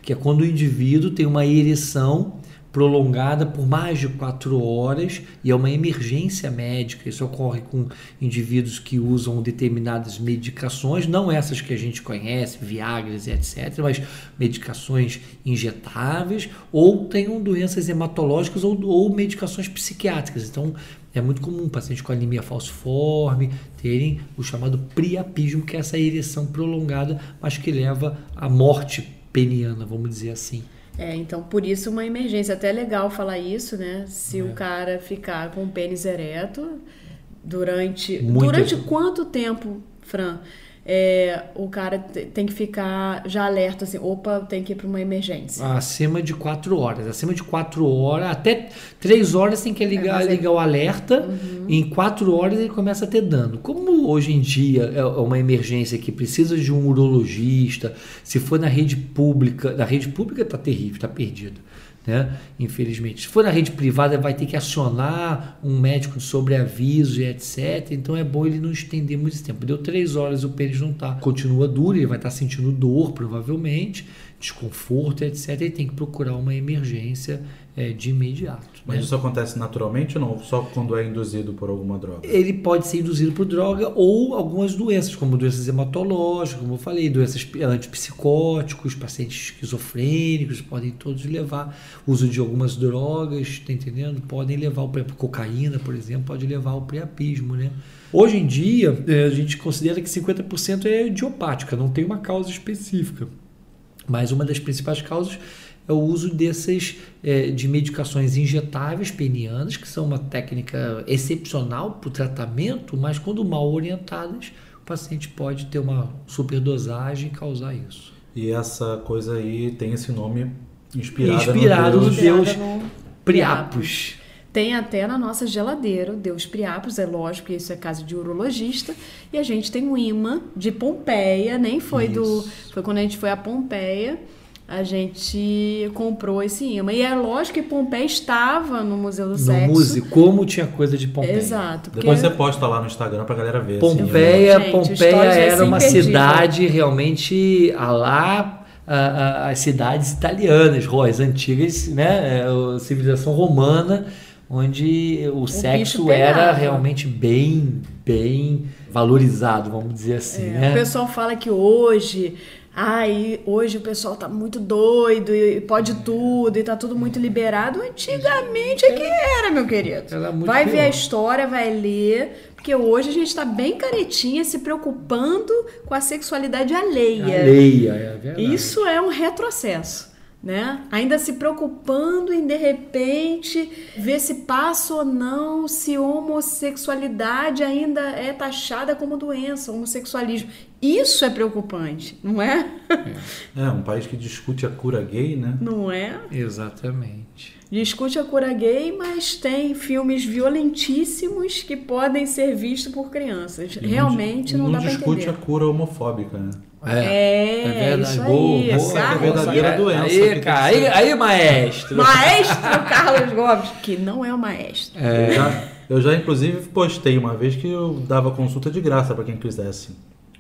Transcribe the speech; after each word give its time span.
que 0.02 0.14
é 0.14 0.16
quando 0.16 0.42
o 0.42 0.46
indivíduo 0.46 1.12
tem 1.12 1.26
uma 1.26 1.46
ereção 1.46 2.38
prolongada 2.78 3.44
por 3.44 3.66
mais 3.66 3.98
de 3.98 4.08
quatro 4.08 4.64
horas 4.64 5.24
e 5.44 5.50
é 5.50 5.56
uma 5.56 5.72
emergência 5.72 6.52
médica. 6.52 7.10
Isso 7.10 7.26
ocorre 7.26 7.62
com 7.62 7.88
indivíduos 8.22 8.78
que 8.78 9.00
usam 9.00 9.42
determinadas 9.42 10.20
medicações, 10.20 11.08
não 11.08 11.32
essas 11.32 11.60
que 11.60 11.74
a 11.74 11.76
gente 11.76 12.04
conhece, 12.04 12.60
Viagras 12.62 13.26
e 13.26 13.32
etc., 13.32 13.80
mas 13.80 14.00
medicações 14.38 15.20
injetáveis 15.44 16.50
ou 16.72 17.06
tenham 17.06 17.42
doenças 17.42 17.90
hematológicas 17.90 18.64
ou, 18.64 18.80
ou 18.86 19.12
medicações 19.12 19.68
psiquiátricas. 19.68 20.48
Então, 20.48 20.76
é 21.16 21.20
muito 21.20 21.42
comum 21.42 21.68
pacientes 21.68 22.04
com 22.04 22.12
anemia 22.12 22.44
falciforme 22.44 23.50
terem 23.82 24.20
o 24.38 24.44
chamado 24.44 24.78
priapismo, 24.94 25.64
que 25.64 25.76
é 25.76 25.80
essa 25.80 25.98
ereção 25.98 26.46
prolongada, 26.46 27.20
mas 27.42 27.58
que 27.58 27.72
leva 27.72 28.20
à 28.36 28.48
morte 28.48 29.02
peniana, 29.34 29.84
vamos 29.84 30.12
dizer 30.12 30.30
assim. 30.30 30.62
É, 30.98 31.16
então 31.16 31.44
por 31.44 31.66
isso 31.66 31.90
uma 31.92 32.06
emergência. 32.06 32.56
Até 32.56 32.70
é 32.70 32.74
legal 32.74 33.10
falar 33.10 33.38
isso, 33.38 33.78
né? 33.78 34.06
Se 34.08 34.40
É. 34.40 34.44
o 34.44 34.54
cara 34.54 35.00
ficar 35.00 35.52
com 35.52 35.64
o 35.64 35.68
pênis 35.68 36.06
ereto 36.06 36.80
durante. 37.44 38.20
Muito. 38.22 38.46
Durante 38.46 38.76
quanto 38.78 39.26
tempo, 39.26 39.82
Fran? 40.02 40.40
É, 40.90 41.44
o 41.54 41.68
cara 41.68 42.00
te- 42.00 42.28
tem 42.28 42.46
que 42.46 42.54
ficar 42.54 43.22
já 43.26 43.46
alerta 43.46 43.84
assim, 43.84 43.98
opa, 44.02 44.40
tem 44.40 44.64
que 44.64 44.72
ir 44.72 44.76
para 44.78 44.88
uma 44.88 45.02
emergência. 45.02 45.66
Acima 45.66 46.22
de 46.22 46.34
quatro 46.34 46.80
horas. 46.80 47.06
Acima 47.08 47.34
de 47.34 47.44
quatro 47.44 47.86
horas, 47.86 48.32
até 48.32 48.70
três 48.98 49.36
horas 49.36 49.62
tem 49.62 49.74
que 49.74 49.84
ligar, 49.86 50.16
mas 50.20 50.28
é- 50.28 50.32
ligar 50.32 50.52
o 50.52 50.58
alerta. 50.58 51.28
Em 51.68 51.90
quatro 51.90 52.34
horas 52.34 52.58
ele 52.58 52.70
começa 52.70 53.04
a 53.04 53.08
ter 53.08 53.20
dano. 53.22 53.58
Como 53.58 54.10
hoje 54.10 54.32
em 54.32 54.40
dia 54.40 54.84
é 54.96 55.04
uma 55.04 55.38
emergência 55.38 55.98
que 55.98 56.10
precisa 56.10 56.56
de 56.56 56.72
um 56.74 56.88
urologista, 56.88 57.94
se 58.24 58.40
for 58.40 58.58
na 58.58 58.68
rede 58.68 58.96
pública, 58.96 59.74
na 59.74 59.84
rede 59.84 60.08
pública 60.08 60.46
tá 60.46 60.58
terrível, 60.58 61.02
tá 61.02 61.08
perdido. 61.10 61.60
Né? 62.08 62.40
Infelizmente. 62.58 63.24
Se 63.24 63.28
for 63.28 63.44
na 63.44 63.50
rede 63.50 63.72
privada, 63.72 64.18
vai 64.18 64.34
ter 64.34 64.46
que 64.46 64.56
acionar 64.56 65.60
um 65.62 65.78
médico 65.78 66.18
de 66.18 66.24
sobreaviso 66.24 67.20
e 67.20 67.26
etc. 67.26 67.92
Então 67.92 68.16
é 68.16 68.24
bom 68.24 68.48
ele 68.48 68.62
não 68.62 68.72
estender 68.72 69.18
muito 69.18 69.34
esse 69.34 69.44
tempo. 69.44 69.66
Deu 69.66 69.78
três 69.78 70.16
horas 70.16 70.46
o 70.46 70.50
pênis 70.52 70.80
não 70.80 70.94
tá. 70.94 71.16
Continua 71.16 71.68
duro, 71.68 71.98
ele 71.98 72.06
vai 72.06 72.18
estar 72.18 72.30
sentindo 72.30 72.72
dor, 72.72 73.12
provavelmente, 73.12 74.08
desconforto, 74.40 75.26
etc. 75.26 75.50
Ele 75.60 75.70
tem 75.70 75.86
que 75.86 75.96
procurar 75.96 76.38
uma 76.38 76.56
emergência 76.56 77.44
é, 77.78 77.92
de 77.92 78.10
imediato. 78.10 78.82
Mas 78.84 78.98
né? 78.98 79.04
isso 79.04 79.14
acontece 79.14 79.60
naturalmente 79.60 80.18
ou 80.18 80.26
não? 80.26 80.40
Só 80.40 80.62
quando 80.62 80.98
é 80.98 81.06
induzido 81.06 81.54
por 81.54 81.70
alguma 81.70 82.00
droga? 82.00 82.22
Ele 82.24 82.52
pode 82.52 82.88
ser 82.88 83.02
induzido 83.02 83.34
por 83.34 83.46
droga 83.46 83.92
ou 83.94 84.34
algumas 84.34 84.74
doenças, 84.74 85.16
como 85.16 85.38
doenças 85.38 85.68
hematológicas, 85.68 86.60
como 86.60 86.74
eu 86.74 86.78
falei, 86.80 87.08
doenças 87.08 87.48
antipsicóticos, 87.62 88.96
pacientes 88.96 89.52
esquizofrênicos, 89.52 90.60
podem 90.60 90.90
todos 90.90 91.24
levar. 91.26 91.78
Uso 92.08 92.28
de 92.28 92.40
algumas 92.40 92.76
drogas, 92.76 93.60
tá 93.60 93.72
entendendo? 93.72 94.22
Podem 94.22 94.58
levar 94.58 94.82
o 94.82 94.92
cocaína, 95.16 95.78
por 95.78 95.94
exemplo, 95.94 96.24
pode 96.26 96.48
levar 96.48 96.72
ao 96.72 96.82
priapismo, 96.82 97.56
né? 97.56 97.70
Hoje 98.12 98.38
em 98.38 98.48
dia, 98.48 98.98
eh, 99.08 99.26
a 99.26 99.30
gente 99.30 99.56
considera 99.58 100.02
que 100.02 100.10
50% 100.10 100.86
é 100.88 101.08
idiopática, 101.08 101.76
não 101.76 101.90
tem 101.90 102.04
uma 102.04 102.18
causa 102.18 102.50
específica. 102.50 103.28
Mas 104.08 104.32
uma 104.32 104.46
das 104.46 104.58
principais 104.58 105.02
causas 105.02 105.38
é 105.88 105.94
o 105.94 106.00
uso 106.00 106.34
dessas 106.34 106.98
eh, 107.24 107.52
de 107.52 107.68
medicações 107.68 108.36
injetáveis 108.36 109.10
penianas, 109.10 109.78
que 109.78 109.88
são 109.88 110.06
uma 110.06 110.20
técnica 110.20 111.04
excepcional 111.08 111.92
para 111.92 112.10
o 112.10 112.12
tratamento, 112.12 112.98
mas 112.98 113.18
quando 113.18 113.44
mal 113.46 113.72
orientadas, 113.72 114.52
o 114.82 114.86
paciente 114.86 115.30
pode 115.30 115.68
ter 115.68 115.80
uma 115.80 116.14
superdosagem 116.26 117.30
e 117.30 117.32
causar 117.32 117.74
isso. 117.74 118.14
E 118.36 118.52
essa 118.52 118.98
coisa 118.98 119.36
aí 119.36 119.72
tem 119.72 119.94
esse 119.94 120.12
nome 120.12 120.52
inspirado, 120.96 121.42
Inspirado 121.42 121.98
no 121.98 122.10
no 122.10 122.12
Deus. 122.12 122.48
Deus 122.48 122.58
no 122.58 122.84
Priapos. 123.24 124.16
Tem 124.54 124.74
até 124.74 125.06
na 125.06 125.18
nossa 125.18 125.46
geladeira 125.46 126.14
o 126.14 126.16
Deus 126.16 126.46
Priapos, 126.46 126.98
é 126.98 127.06
lógico 127.06 127.48
que 127.48 127.56
isso 127.56 127.72
é 127.72 127.76
caso 127.76 128.04
de 128.04 128.16
urologista. 128.16 128.96
E 129.32 129.38
a 129.38 129.44
gente 129.44 129.72
tem 129.72 129.88
um 129.88 129.98
imã 129.98 130.42
de 130.56 130.72
Pompeia, 130.72 131.58
nem 131.58 131.80
foi 131.80 132.08
do. 132.08 132.24
Isso. 132.24 132.74
Foi 132.74 132.82
quando 132.82 132.98
a 132.98 133.02
gente 133.02 133.18
foi 133.18 133.30
a 133.30 133.38
Pompeia, 133.38 134.20
a 134.68 134.84
gente 134.84 135.90
comprou 135.94 136.44
esse 136.44 136.66
imã. 136.66 136.92
E 136.92 137.02
é 137.02 137.16
lógico 137.16 137.56
que 137.56 137.62
Pompeia 137.68 138.04
estava 138.04 138.84
no 138.84 138.98
Museu 138.98 139.26
do 139.28 139.32
No 139.32 139.38
Sexo. 139.38 139.68
músico, 139.68 140.10
como 140.10 140.46
tinha 140.46 140.68
coisa 140.68 140.98
de 140.98 141.08
Pompeia. 141.08 141.38
Exato. 141.38 141.90
Porque 141.90 142.02
Depois 142.02 142.20
você 142.20 142.30
posta 142.30 142.68
lá 142.68 142.82
no 142.82 142.88
Instagram 142.88 143.24
pra 143.24 143.36
galera 143.36 143.60
ver. 143.62 143.78
assim, 143.84 143.98
Pompeia, 143.98 144.60
Gente, 144.60 144.72
Pompeia 144.72 145.16
é 145.16 145.48
era 145.50 145.64
uma 145.64 145.78
imperdível. 145.78 146.04
cidade 146.04 146.68
realmente 146.68 147.74
a 147.78 147.92
lá 147.92 148.54
as 148.90 149.60
cidades 149.60 150.14
italianas, 150.14 150.86
as 151.10 151.20
antigas, 151.20 151.90
né, 151.90 152.46
a 152.76 152.80
civilização 152.80 153.34
romana, 153.34 154.06
onde 154.50 155.30
o, 155.34 155.46
sexo 155.46 156.04
bicho 156.06 156.12
era 156.12 156.54
realmente 156.54 157.06
bem, 157.06 157.82
bem 158.06 158.64
valorizado, 158.90 159.70
vamos 159.70 159.94
dizer 159.94 160.16
assim, 160.16 160.48
É, 160.48 160.60
né? 160.60 160.72
O 160.72 160.74
pessoal 160.74 161.06
fala 161.06 161.36
que 161.36 161.50
hoje, 161.50 162.36
ai, 162.80 163.40
hoje 163.44 163.80
o 163.80 163.82
pessoal 163.82 164.16
tá 164.16 164.30
muito 164.30 164.60
doido 164.60 165.34
e 165.34 165.60
pode 165.62 165.96
tudo 166.04 166.60
e 166.60 166.64
tá 166.64 166.76
tudo 166.76 166.96
muito 166.96 167.18
liberado. 167.18 167.82
Antigamente 167.82 168.86
é 168.86 168.92
que 168.92 169.02
era, 169.02 169.50
meu 169.50 169.66
querido. 169.66 170.06
Era 170.14 170.32
vai 170.32 170.66
ver 170.66 170.82
a 170.82 170.84
pior. 170.84 170.90
história, 170.92 171.48
vai 171.48 171.74
ler, 171.74 172.52
porque 172.54 172.76
hoje 172.76 173.10
a 173.10 173.14
gente 173.14 173.34
tá 173.34 173.44
bem 173.44 173.80
caretinha 173.80 174.44
se 174.44 174.60
preocupando 174.60 175.52
com 175.88 175.96
a 175.96 176.00
sexualidade 176.00 176.72
alheia. 176.72 177.42
Alheia, 177.42 177.92
é 177.94 178.18
verdade. 178.22 178.54
Isso 178.54 178.86
é 178.86 179.02
um 179.02 179.10
retrocesso. 179.10 180.16
Né? 180.48 180.82
Ainda 180.90 181.20
se 181.20 181.34
preocupando 181.34 182.32
em 182.32 182.48
de 182.48 182.56
repente 182.56 183.70
ver 183.98 184.18
se 184.18 184.34
passa 184.34 184.94
ou 184.94 185.04
não, 185.04 185.68
se 185.68 185.98
homossexualidade 185.98 187.64
ainda 187.64 188.00
é 188.12 188.32
taxada 188.32 188.96
como 188.96 189.18
doença, 189.18 189.74
homossexualismo. 189.74 190.50
Isso 190.82 191.26
é 191.26 191.30
preocupante, 191.30 192.18
não 192.24 192.42
é? 192.42 192.66
É, 193.58 193.70
um 193.70 193.82
país 193.82 194.08
que 194.08 194.16
discute 194.16 194.66
a 194.66 194.70
cura 194.70 195.02
gay, 195.02 195.36
né? 195.36 195.58
Não 195.60 195.92
é? 195.92 196.18
Exatamente. 196.32 197.58
Discute 197.70 198.18
a 198.18 198.24
cura 198.24 198.54
gay, 198.54 198.96
mas 198.98 199.36
tem 199.36 199.76
filmes 199.76 200.24
violentíssimos 200.24 201.62
que 201.62 201.76
podem 201.76 202.26
ser 202.26 202.56
vistos 202.56 202.94
por 202.94 203.10
crianças. 203.10 203.76
E 203.76 203.86
Realmente 203.86 204.56
não, 204.56 204.72
dá 204.72 204.80
pra 204.80 204.88
discute 204.88 205.24
entender. 205.24 205.30
a 205.30 205.46
cura 205.46 205.68
homofóbica, 205.68 206.38
né? 206.38 206.52
É, 206.94 207.98
isso 208.00 208.22
aí, 208.22 208.28
boa, 208.28 208.64
Carlos. 208.68 208.92
que 208.92 208.98
é 208.98 209.18
verdadeira 209.18 209.72
Aí, 209.72 209.78
doença 209.78 210.04
Aí, 210.04 210.40
cara, 210.40 210.70
que 210.70 210.76
aí, 210.76 210.88
aí, 210.88 211.16
maestro. 211.16 211.98
Maestro 211.98 212.58
Carlos 212.88 213.34
Gomes, 213.34 213.70
que 213.82 213.98
não 213.98 214.24
é 214.24 214.34
o 214.34 214.38
maestro. 214.38 215.00
Eu, 215.00 215.34
já, 215.34 215.64
eu 215.90 216.02
já, 216.02 216.14
inclusive, 216.16 216.68
postei 216.68 217.18
uma 217.18 217.36
vez 217.36 217.56
que 217.56 217.68
eu 217.68 217.94
dava 218.08 218.32
consulta 218.32 218.70
de 218.70 218.82
graça 218.82 219.14
pra 219.14 219.24
quem 219.24 219.38
quisesse 219.38 219.90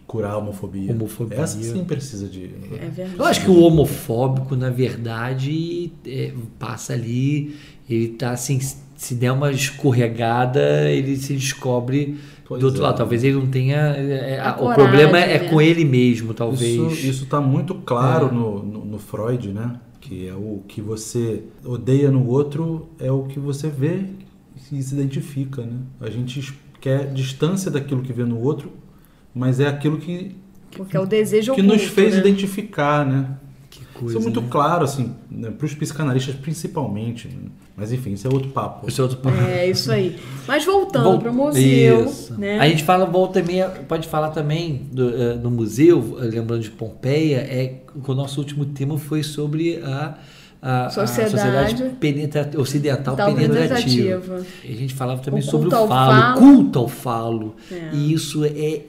curar 0.08 0.32
a 0.32 0.38
homofobia. 0.38 0.92
Homofobia. 0.94 1.40
Essa 1.40 1.62
sim 1.62 1.84
precisa 1.84 2.28
de. 2.28 2.46
É 2.46 2.90
verdade. 2.90 3.20
Eu 3.20 3.26
acho 3.26 3.42
que 3.42 3.52
o 3.52 3.60
homofóbico, 3.60 4.56
na 4.56 4.70
verdade, 4.70 5.92
é, 6.06 6.32
passa 6.58 6.94
ali, 6.94 7.56
ele 7.90 8.10
tá 8.10 8.32
assim, 8.32 8.60
se 8.96 9.16
der 9.16 9.32
uma 9.32 9.52
escorregada, 9.52 10.90
ele 10.90 11.18
se 11.18 11.34
descobre 11.34 12.18
Pois 12.48 12.62
do 12.62 12.68
outro 12.68 12.82
é. 12.82 12.84
lado. 12.86 12.98
Talvez 12.98 13.24
ele 13.24 13.36
não 13.36 13.48
tenha. 13.48 13.76
é, 13.76 14.40
A 14.40 14.56
o 14.56 14.74
problema 14.74 15.20
é 15.20 15.40
né? 15.40 15.50
com 15.50 15.62
ele 15.62 15.84
mesmo, 15.84 16.34
talvez. 16.34 16.94
Isso, 16.94 17.08
isso 17.08 17.26
tá 17.26 17.42
muito 17.42 17.76
claro 17.76 18.28
É. 18.28 18.32
no, 18.32 18.64
no, 18.64 18.86
no 18.86 19.00
Freud, 19.00 19.50
né? 19.50 19.80
Que 20.00 20.28
é 20.28 20.34
o 20.34 20.62
que 20.68 20.80
você 20.82 21.44
odeia 21.66 22.10
no 22.10 22.26
outro 22.28 22.88
é 23.00 23.12
o 23.12 23.24
que 23.24 23.40
você 23.40 23.68
vê 23.68 24.06
e 24.72 24.82
se 24.82 24.94
identifica, 24.96 25.62
né? 25.64 25.78
A 26.00 26.10
gente 26.10 26.54
quer 26.80 27.12
distância 27.12 27.70
daquilo 27.70 28.02
que 28.02 28.14
vê 28.14 28.24
no 28.24 28.40
outro, 28.40 28.72
mas 29.36 29.60
é 29.60 29.68
aquilo 29.68 29.98
que, 29.98 30.36
Porque 30.72 30.96
é 30.96 31.00
o 31.00 31.06
desejo 31.06 31.54
que 31.54 31.62
nos 31.62 31.78
oculto, 31.78 31.94
fez 31.94 32.14
né? 32.14 32.20
identificar, 32.22 33.06
né? 33.06 33.32
Coisa. 34.00 34.14
Isso 34.14 34.18
é 34.18 34.22
muito 34.22 34.42
né? 34.42 34.48
claro, 34.50 34.84
assim, 34.84 35.14
né? 35.30 35.50
para 35.52 35.66
os 35.66 35.74
psicanalistas 35.74 36.36
principalmente. 36.36 37.28
né? 37.28 37.50
Mas 37.76 37.92
enfim, 37.92 38.14
isso 38.14 38.28
é 38.28 38.34
outro 38.34 38.50
papo. 38.50 38.88
Esse 38.88 39.00
é 39.00 39.04
outro 39.04 39.20
É 39.48 39.70
isso 39.70 39.92
aí. 39.92 40.16
Mas 40.48 40.66
voltando 40.66 41.04
Vol- 41.04 41.20
para 41.20 41.32
o 41.32 41.34
museu, 41.34 42.06
Isso. 42.06 42.34
né? 42.40 42.60
A 42.60 42.68
gente 42.68 42.84
fala, 42.84 43.06
volta 43.06 43.42
meia, 43.44 43.68
pode 43.88 44.08
falar 44.08 44.30
também 44.32 44.82
do, 44.92 45.10
eh, 45.16 45.36
no 45.36 45.52
museu, 45.52 46.18
eh, 46.20 46.26
lembrando 46.26 46.62
de 46.64 46.72
Pompeia, 46.72 47.38
é 47.38 47.82
que 48.04 48.10
o 48.12 48.16
nosso 48.16 48.40
último 48.40 48.66
tema 48.66 48.98
foi 48.98 49.22
sobre 49.22 49.80
a, 49.84 50.16
a, 50.60 50.86
a 50.88 50.90
Sociedade. 50.90 51.32
sociedade 51.32 51.84
penetra- 52.00 52.50
ocidental 52.60 53.16
Tal 53.16 53.36
penetrativa. 53.36 53.78
penetrativa. 53.78 54.46
E 54.66 54.74
a 54.74 54.76
gente 54.76 54.94
falava 54.96 55.22
também 55.22 55.42
O 55.42 55.44
sobre 55.44 55.68
o 55.68 55.72
falo, 55.72 55.88
falo. 55.88 56.40
culto 56.40 56.80
ao 56.80 56.88
falo. 56.88 57.56
É. 57.72 57.90
E 57.94 58.12
isso 58.12 58.44
é 58.44 58.82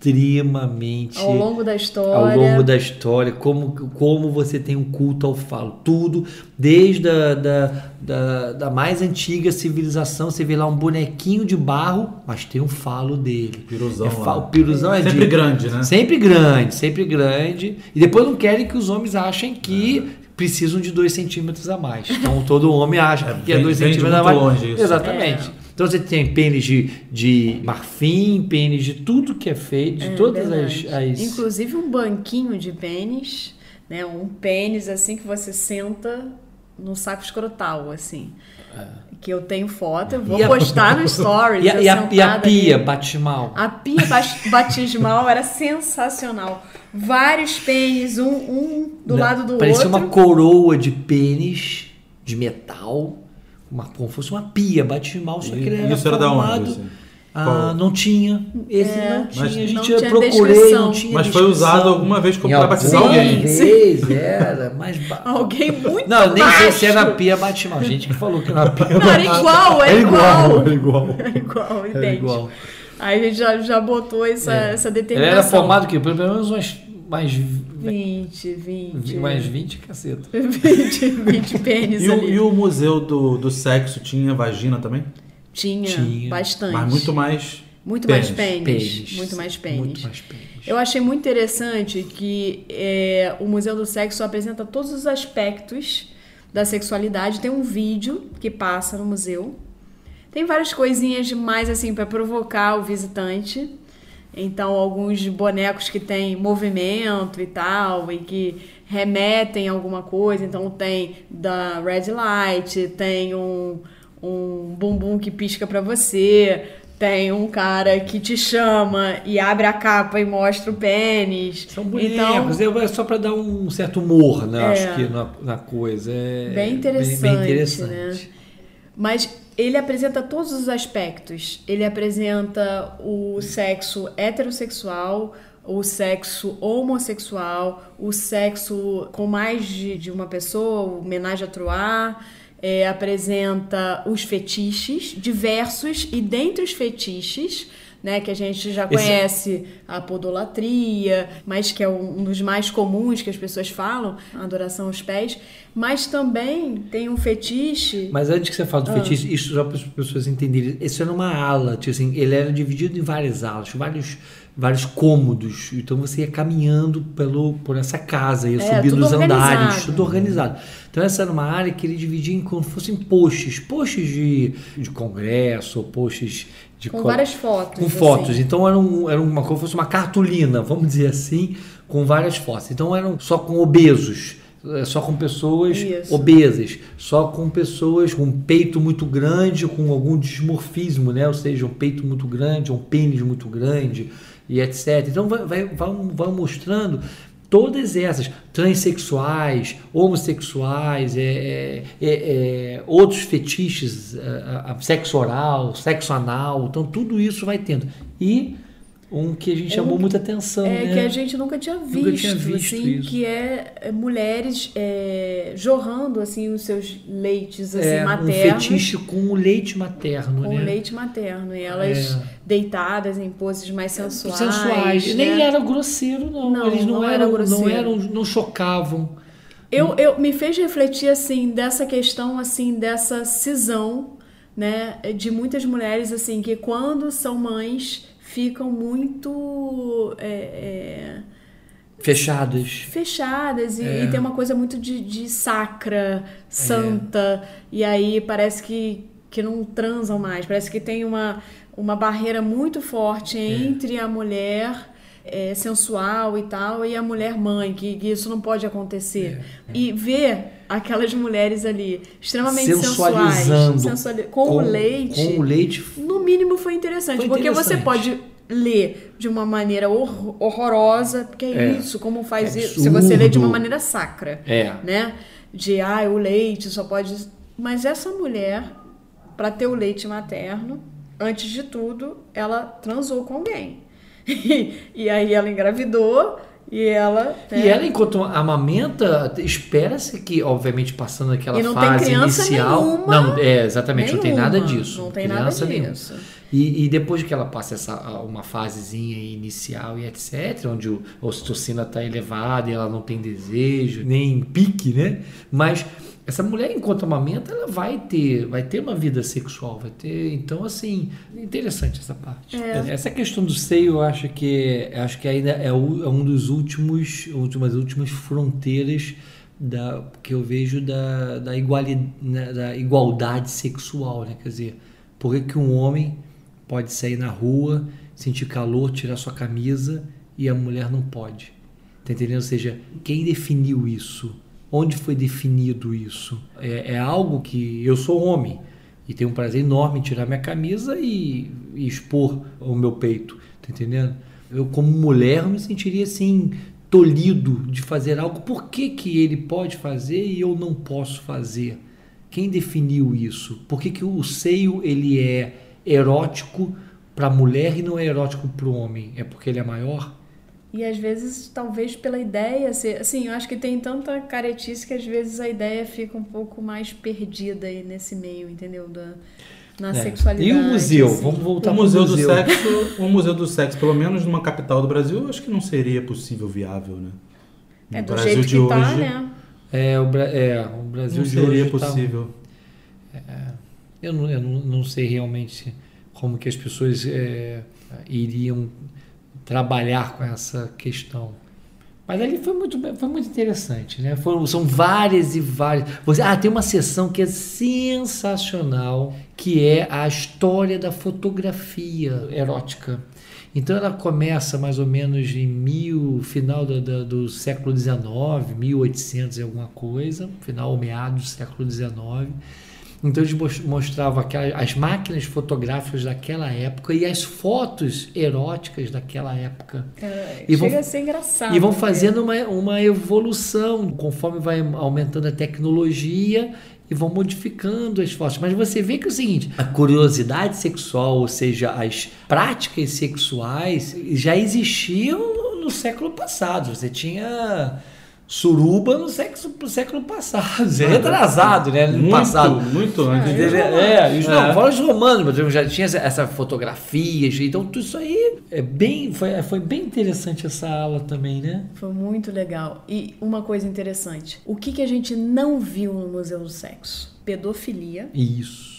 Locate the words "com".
139.12-139.26, 176.90-176.98, 177.80-177.86, 181.88-182.04, 183.38-183.58, 185.00-185.14, 187.28-187.48, 188.12-188.24, 189.66-189.90, 218.98-219.16, 220.44-220.54, 264.24-264.48, 265.34-265.40, 283.24-283.34, 390.16-390.24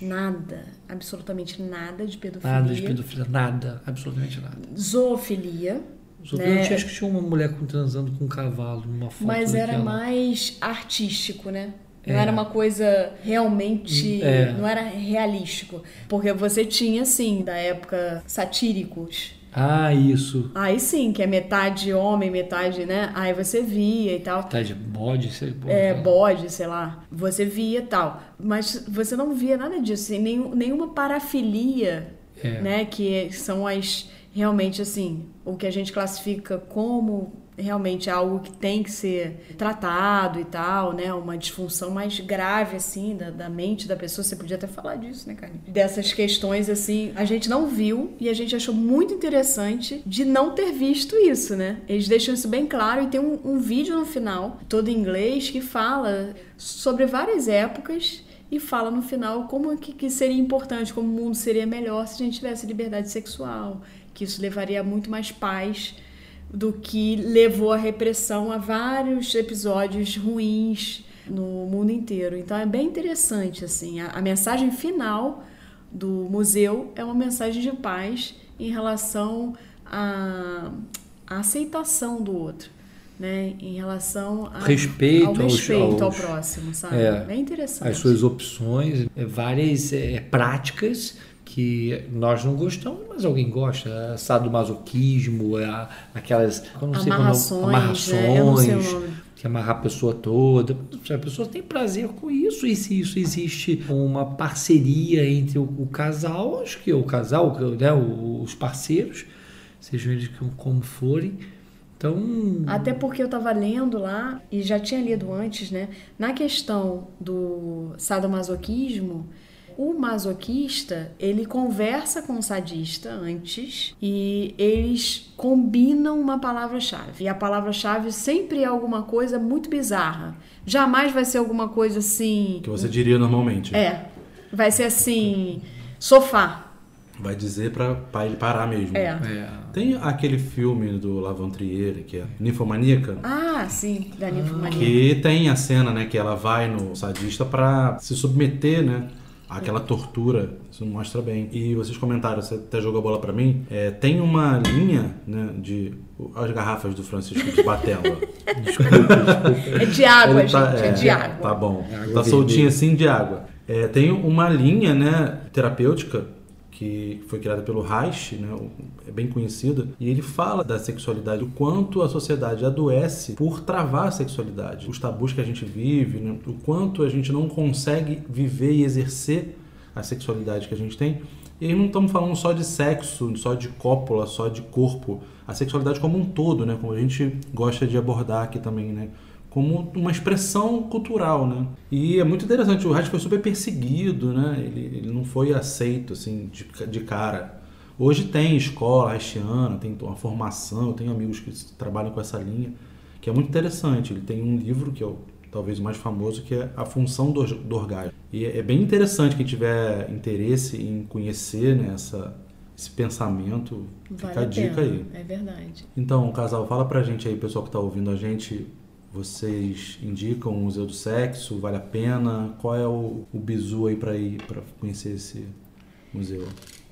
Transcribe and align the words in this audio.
Nada, 0.00 0.66
absolutamente 0.88 1.60
nada 1.60 2.06
de 2.06 2.16
pedofilia. 2.16 2.60
Nada 2.60 2.72
de 2.72 2.80
pedofilia, 2.82 3.26
nada, 3.28 3.82
absolutamente 3.84 4.40
nada. 4.40 4.56
Zoofilia. 4.78 5.80
Só 6.24 6.36
Né? 6.36 6.60
acho 6.60 6.86
que 6.86 6.94
tinha 6.94 7.08
uma 7.10 7.20
mulher 7.20 7.50
com- 7.54 7.64
transando 7.66 8.12
com 8.12 8.24
um 8.24 8.28
cavalo 8.28 8.84
numa 8.86 9.10
foto 9.10 9.26
Mas 9.26 9.54
era 9.54 9.68
daquela. 9.72 9.84
mais 9.84 10.56
artístico, 10.60 11.50
né? 11.50 11.72
Não 12.06 12.14
É. 12.14 12.18
era 12.22 12.32
uma 12.32 12.44
coisa 12.46 13.12
realmente. 13.22 14.22
É. 14.22 14.52
Não 14.52 14.66
era 14.66 14.82
realístico. 14.82 15.82
Porque 16.08 16.32
você 16.32 16.64
tinha, 16.64 17.02
assim, 17.02 17.42
da 17.42 17.54
época, 17.56 18.22
satíricos. 18.26 19.32
Ah, 19.52 19.92
isso. 19.92 20.50
Aí 20.54 20.78
sim, 20.78 21.12
que 21.12 21.22
é 21.22 21.26
metade 21.26 21.92
homem, 21.92 22.30
metade, 22.30 22.86
né? 22.86 23.10
Aí 23.14 23.32
você 23.34 23.60
via 23.62 24.14
e 24.14 24.20
tal. 24.20 24.44
Tá 24.44 24.62
de 24.62 24.72
bode, 24.74 25.30
sei 25.32 25.48
lá. 25.64 25.72
É, 25.72 25.92
bode, 25.94 26.50
sei 26.52 26.66
lá. 26.68 27.04
Você 27.10 27.44
via 27.44 27.80
e 27.80 27.82
tal. 27.82 28.22
Mas 28.38 28.84
você 28.88 29.16
não 29.16 29.34
via 29.34 29.56
nada 29.56 29.80
disso. 29.80 30.04
assim, 30.12 30.22
nenhum, 30.22 30.54
nenhuma 30.54 30.88
parafilia, 30.94 32.14
É. 32.42 32.60
né? 32.60 32.84
Que 32.84 33.30
são 33.32 33.66
as. 33.66 34.08
Realmente, 34.32 34.80
assim, 34.80 35.26
o 35.44 35.56
que 35.56 35.66
a 35.66 35.70
gente 35.70 35.92
classifica 35.92 36.58
como 36.58 37.32
realmente 37.60 38.08
algo 38.08 38.40
que 38.40 38.50
tem 38.50 38.82
que 38.82 38.90
ser 38.90 39.54
tratado 39.56 40.40
e 40.40 40.44
tal, 40.44 40.92
né? 40.92 41.12
Uma 41.12 41.36
disfunção 41.36 41.90
mais 41.90 42.18
grave, 42.20 42.76
assim, 42.76 43.16
da, 43.16 43.30
da 43.30 43.48
mente 43.48 43.86
da 43.86 43.96
pessoa. 43.96 44.24
Você 44.24 44.36
podia 44.36 44.56
até 44.56 44.66
falar 44.66 44.96
disso, 44.96 45.28
né, 45.28 45.34
Carlinhos? 45.34 45.68
Dessas 45.68 46.12
questões, 46.12 46.68
assim, 46.68 47.12
a 47.14 47.24
gente 47.24 47.48
não 47.48 47.66
viu 47.66 48.14
e 48.18 48.28
a 48.28 48.34
gente 48.34 48.56
achou 48.56 48.74
muito 48.74 49.12
interessante 49.14 50.02
de 50.06 50.24
não 50.24 50.54
ter 50.54 50.72
visto 50.72 51.16
isso, 51.16 51.54
né? 51.54 51.80
Eles 51.88 52.08
deixam 52.08 52.34
isso 52.34 52.48
bem 52.48 52.66
claro 52.66 53.02
e 53.02 53.06
tem 53.08 53.20
um, 53.20 53.38
um 53.44 53.58
vídeo 53.58 53.96
no 53.96 54.06
final, 54.06 54.58
todo 54.68 54.88
em 54.88 54.96
inglês, 54.96 55.50
que 55.50 55.60
fala 55.60 56.34
sobre 56.56 57.06
várias 57.06 57.48
épocas 57.48 58.24
e 58.50 58.58
fala 58.58 58.90
no 58.90 59.00
final 59.00 59.46
como 59.46 59.76
que, 59.78 59.92
que 59.92 60.10
seria 60.10 60.36
importante, 60.36 60.92
como 60.92 61.08
o 61.08 61.22
mundo 61.22 61.36
seria 61.36 61.66
melhor 61.66 62.06
se 62.08 62.20
a 62.20 62.26
gente 62.26 62.38
tivesse 62.38 62.66
liberdade 62.66 63.08
sexual, 63.08 63.80
que 64.20 64.24
isso 64.24 64.42
levaria 64.42 64.80
a 64.80 64.84
muito 64.84 65.10
mais 65.10 65.32
paz 65.32 65.94
do 66.52 66.74
que 66.74 67.16
levou 67.16 67.72
a 67.72 67.76
repressão 67.78 68.52
a 68.52 68.58
vários 68.58 69.34
episódios 69.34 70.14
ruins 70.14 71.02
no 71.26 71.42
mundo 71.66 71.90
inteiro. 71.90 72.36
Então 72.36 72.54
é 72.54 72.66
bem 72.66 72.86
interessante 72.86 73.64
assim. 73.64 73.98
A, 74.00 74.08
a 74.08 74.20
mensagem 74.20 74.70
final 74.72 75.42
do 75.90 76.28
museu 76.30 76.92
é 76.94 77.02
uma 77.02 77.14
mensagem 77.14 77.62
de 77.62 77.72
paz 77.72 78.34
em 78.58 78.70
relação 78.70 79.54
à, 79.86 80.70
à 81.26 81.38
aceitação 81.38 82.20
do 82.22 82.36
outro, 82.36 82.68
né? 83.18 83.54
Em 83.58 83.76
relação 83.76 84.50
a, 84.52 84.58
Respeito 84.62 85.28
ao 85.28 85.42
aos- 85.44 85.54
respeito 85.54 86.02
ao 86.04 86.08
aos- 86.10 86.16
próximo, 86.20 86.74
sabe? 86.74 86.96
É. 86.96 87.24
bem 87.24 87.40
interessante. 87.40 87.88
As 87.90 87.96
suas 87.96 88.22
opções, 88.22 89.06
é, 89.16 89.24
várias 89.24 89.94
é, 89.94 90.20
práticas 90.20 91.16
que 91.52 92.04
nós 92.12 92.44
não 92.44 92.54
gostamos, 92.54 93.00
mas 93.08 93.24
alguém 93.24 93.50
gosta. 93.50 94.16
Sadomasoquismo, 94.16 95.58
é, 95.58 95.88
aquelas. 96.14 96.64
eu 96.80 96.86
não 96.86 96.94
sei 96.94 97.12
Amarrações, 97.12 98.08
né? 98.08 98.38
Eu 98.38 98.44
não 98.46 98.56
sei 98.56 98.68
o 98.68 98.72
amarrações, 98.78 98.92
nome. 98.92 99.08
que 99.34 99.46
amarrar 99.48 99.70
a 99.76 99.80
pessoa 99.80 100.14
toda. 100.14 100.76
A 101.12 101.18
pessoa 101.18 101.48
tem 101.48 101.60
prazer 101.62 102.06
com 102.08 102.30
isso, 102.30 102.66
e 102.66 102.76
se 102.76 103.00
isso 103.00 103.18
existe 103.18 103.82
uma 103.88 104.24
parceria 104.24 105.28
entre 105.28 105.58
o, 105.58 105.64
o 105.64 105.86
casal, 105.90 106.60
acho 106.62 106.78
que 106.82 106.92
o 106.92 107.02
casal, 107.02 107.56
né, 107.78 107.92
os 107.92 108.54
parceiros, 108.54 109.24
sejam 109.80 110.12
eles 110.12 110.28
como- 110.28 110.52
como 110.52 110.82
forem. 110.82 111.38
Então, 111.96 112.16
Até 112.66 112.94
porque 112.94 113.20
eu 113.20 113.26
estava 113.26 113.52
lendo 113.52 113.98
lá, 113.98 114.40
e 114.52 114.62
já 114.62 114.78
tinha 114.78 115.02
lido 115.02 115.32
antes, 115.32 115.70
né? 115.70 115.88
Na 116.18 116.32
questão 116.32 117.08
do 117.20 117.92
sadomasoquismo, 117.98 119.26
O 119.76 119.94
masoquista, 119.94 121.12
ele 121.18 121.46
conversa 121.46 122.22
com 122.22 122.38
o 122.38 122.42
sadista 122.42 123.10
antes 123.10 123.94
e 124.00 124.54
eles 124.58 125.32
combinam 125.36 126.20
uma 126.20 126.38
palavra-chave. 126.38 127.24
E 127.24 127.28
a 127.28 127.34
palavra-chave 127.34 128.12
sempre 128.12 128.62
é 128.62 128.66
alguma 128.66 129.02
coisa 129.02 129.38
muito 129.38 129.68
bizarra. 129.70 130.36
Jamais 130.66 131.12
vai 131.12 131.24
ser 131.24 131.38
alguma 131.38 131.68
coisa 131.68 131.98
assim. 132.00 132.60
Que 132.62 132.70
você 132.70 132.88
diria 132.88 133.18
normalmente. 133.18 133.74
É. 133.74 134.06
Vai 134.52 134.70
ser 134.70 134.84
assim. 134.84 135.62
Sofá. 135.98 136.66
Vai 137.18 137.36
dizer 137.36 137.70
pra, 137.72 137.94
pra 137.94 138.24
ele 138.24 138.36
parar 138.36 138.66
mesmo. 138.66 138.96
É. 138.96 139.02
É. 139.08 139.48
Tem 139.74 139.94
aquele 140.00 140.38
filme 140.38 140.98
do 140.98 141.20
Lavontrier, 141.20 142.02
que 142.06 142.16
é 142.16 142.24
Ninfomaníaca, 142.40 143.18
Ah, 143.22 143.66
sim, 143.68 144.10
da 144.18 144.30
ninfomania. 144.30 144.70
que 144.78 145.14
tem 145.22 145.48
a 145.50 145.54
cena, 145.54 145.92
né, 145.92 146.06
que 146.06 146.16
ela 146.18 146.34
vai 146.34 146.66
no 146.68 146.96
sadista 146.96 147.44
pra 147.44 147.98
se 148.00 148.16
submeter, 148.16 148.82
né, 148.82 149.06
àquela 149.50 149.80
tortura. 149.80 150.56
Isso 150.70 150.86
mostra 150.86 151.20
bem. 151.20 151.48
E 151.52 151.74
vocês 151.74 151.96
comentaram, 151.98 152.40
você 152.40 152.54
até 152.54 152.80
jogou 152.80 153.00
a 153.00 153.02
bola 153.02 153.18
pra 153.18 153.32
mim, 153.32 153.64
é, 153.70 153.90
tem 153.90 154.20
uma 154.20 154.58
linha, 154.58 155.16
né, 155.26 155.50
de... 155.58 155.92
As 156.36 156.50
garrafas 156.52 156.94
do 156.94 157.02
Francisco 157.02 157.50
de 157.50 157.62
Batella. 157.62 158.02
É 159.80 159.84
de 159.86 160.04
água, 160.04 160.40
Ele 160.42 160.50
tá- 160.50 160.76
gente. 160.76 160.84
É, 160.86 160.92
de 160.92 161.10
água. 161.10 161.36
Tá 161.36 161.54
bom. 161.54 161.86
Água 161.92 162.14
tá 162.14 162.24
soltinho 162.24 162.46
vermelha. 162.48 162.68
assim 162.68 162.94
de 162.94 163.08
água. 163.08 163.44
É, 163.66 163.86
tem 163.88 164.10
uma 164.10 164.48
linha, 164.48 164.94
né, 164.94 165.40
terapêutica 165.52 166.26
que 166.80 167.20
foi 167.26 167.38
criada 167.38 167.60
pelo 167.60 167.82
Reich, 167.82 168.36
né, 168.36 168.56
é 169.06 169.10
bem 169.10 169.26
conhecida, 169.26 169.86
e 170.00 170.08
ele 170.08 170.22
fala 170.22 170.64
da 170.64 170.78
sexualidade, 170.78 171.44
o 171.44 171.48
quanto 171.48 172.00
a 172.00 172.08
sociedade 172.08 172.64
adoece 172.64 173.34
por 173.34 173.60
travar 173.60 174.08
a 174.08 174.10
sexualidade, 174.10 174.88
os 174.88 174.98
tabus 174.98 175.34
que 175.34 175.42
a 175.42 175.44
gente 175.44 175.62
vive, 175.62 176.20
né, 176.20 176.38
o 176.46 176.54
quanto 176.54 177.02
a 177.02 177.08
gente 177.10 177.30
não 177.32 177.50
consegue 177.50 178.22
viver 178.30 178.72
e 178.72 178.82
exercer 178.82 179.58
a 179.94 180.02
sexualidade 180.02 180.68
que 180.68 180.72
a 180.72 180.76
gente 180.76 180.96
tem. 180.96 181.20
E 181.60 181.66
aí 181.66 181.74
não 181.74 181.84
estamos 181.84 182.10
falando 182.10 182.34
só 182.34 182.54
de 182.54 182.64
sexo, 182.64 183.36
só 183.36 183.52
de 183.52 183.68
cópula, 183.68 184.26
só 184.26 184.48
de 184.48 184.62
corpo, 184.62 185.20
a 185.46 185.52
sexualidade 185.52 186.00
como 186.00 186.16
um 186.16 186.24
todo, 186.24 186.64
né, 186.64 186.78
como 186.80 186.94
a 186.94 186.98
gente 186.98 187.36
gosta 187.52 187.86
de 187.86 187.98
abordar 187.98 188.44
aqui 188.44 188.58
também, 188.58 188.86
né, 188.86 189.10
como 189.50 189.90
uma 189.96 190.12
expressão 190.12 190.84
cultural, 190.84 191.46
né? 191.46 191.66
E 191.90 192.20
é 192.20 192.24
muito 192.24 192.44
interessante, 192.44 192.86
o 192.86 192.92
Reich 192.92 193.10
foi 193.10 193.18
super 193.18 193.42
perseguido, 193.42 194.32
né? 194.32 194.62
Ele, 194.64 194.98
ele 194.98 195.12
não 195.12 195.24
foi 195.24 195.52
aceito, 195.52 196.12
assim, 196.12 196.48
de, 196.52 196.64
de 196.86 197.00
cara. 197.00 197.60
Hoje 197.98 198.28
tem 198.28 198.56
escola 198.56 199.10
haitiana, 199.10 199.76
tem 199.76 199.94
uma 200.00 200.16
formação, 200.16 200.86
eu 200.86 200.92
tenho 200.94 201.10
amigos 201.10 201.40
que 201.40 201.50
trabalham 201.74 202.12
com 202.12 202.20
essa 202.20 202.38
linha, 202.38 202.72
que 203.20 203.28
é 203.28 203.32
muito 203.32 203.48
interessante. 203.48 204.12
Ele 204.12 204.22
tem 204.22 204.40
um 204.40 204.56
livro 204.56 204.92
que 204.92 205.02
é 205.02 205.06
o, 205.06 205.18
talvez 205.50 205.80
o 205.80 205.82
mais 205.82 205.96
famoso, 205.96 206.42
que 206.42 206.54
é 206.54 206.70
A 206.76 206.86
Função 206.86 207.32
do, 207.32 207.44
do 207.44 207.76
Orgasmo. 207.76 208.12
E 208.32 208.46
é, 208.46 208.58
é 208.58 208.62
bem 208.62 208.80
interessante 208.80 209.34
quem 209.34 209.44
tiver 209.44 210.08
interesse 210.10 210.80
em 210.80 211.02
conhecer 211.02 211.76
né, 211.76 211.90
essa, 211.92 212.34
esse 212.78 212.90
pensamento, 212.90 213.84
Vale 214.08 214.32
fica 214.32 214.40
a 214.40 214.42
a 214.44 214.46
dica 214.46 214.80
aí. 214.80 215.04
É 215.12 215.22
verdade. 215.24 215.84
Então, 215.96 216.30
casal, 216.30 216.66
fala 216.68 216.84
pra 216.84 217.02
gente 217.02 217.28
aí, 217.28 217.36
pessoal 217.36 217.64
que 217.64 217.70
tá 217.70 217.80
ouvindo 217.80 218.10
a 218.10 218.16
gente, 218.16 218.66
vocês 219.12 219.98
indicam 220.02 220.52
o 220.52 220.56
Museu 220.56 220.86
do 220.86 220.92
Sexo, 220.92 221.58
vale 221.58 221.76
a 221.76 221.80
pena? 221.80 222.54
Qual 222.60 222.74
é 222.76 222.86
o, 222.86 223.24
o 223.32 223.38
bizu 223.38 223.86
aí 223.86 223.96
pra 223.96 224.16
ir 224.16 224.42
pra 224.46 224.62
conhecer 224.78 225.14
esse 225.14 225.44
museu? 226.12 226.46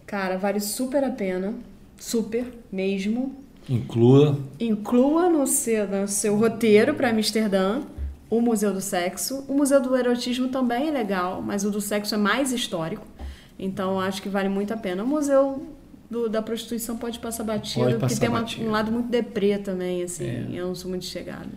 Cara, 0.07 0.37
vale 0.37 0.59
super 0.61 1.05
a 1.05 1.11
pena. 1.11 1.55
Super 1.97 2.45
mesmo. 2.73 3.37
Inclua. 3.69 4.39
Inclua 4.59 5.29
no 5.29 5.47
seu, 5.47 5.87
no 5.87 6.09
seu 6.09 6.37
roteiro 6.37 6.95
para 6.95 7.11
Amsterdã 7.11 7.83
o 8.31 8.41
Museu 8.41 8.73
do 8.73 8.81
Sexo. 8.81 9.45
O 9.49 9.55
Museu 9.55 9.81
do 9.81 9.97
Erotismo 9.97 10.49
também 10.49 10.89
é 10.89 10.91
legal, 10.91 11.41
mas 11.43 11.65
o 11.65 11.71
do 11.71 11.81
sexo 11.81 12.15
é 12.15 12.19
mais 12.19 12.53
histórico. 12.53 13.07
Então 13.59 14.01
acho 14.01 14.23
que 14.23 14.29
vale 14.29 14.49
muito 14.49 14.73
a 14.73 14.77
pena. 14.77 15.03
O 15.03 15.07
Museu 15.07 15.67
do- 16.11 16.29
da 16.29 16.41
Prostituição 16.41 16.97
pode 16.97 17.19
passar 17.19 17.45
batido, 17.45 17.85
Pode 17.85 17.95
porque 17.97 18.15
passar 18.15 18.21
tem 18.21 18.29
uma- 18.29 18.41
batido. 18.41 18.67
um 18.67 18.71
lado 18.71 18.91
muito 18.93 19.09
deprê 19.09 19.59
também, 19.59 20.03
assim. 20.03 20.25
É. 20.27 20.47
Eu 20.53 20.69
não 20.69 20.75
sou 20.75 20.89
muito 20.91 21.05
chegada. 21.05 21.49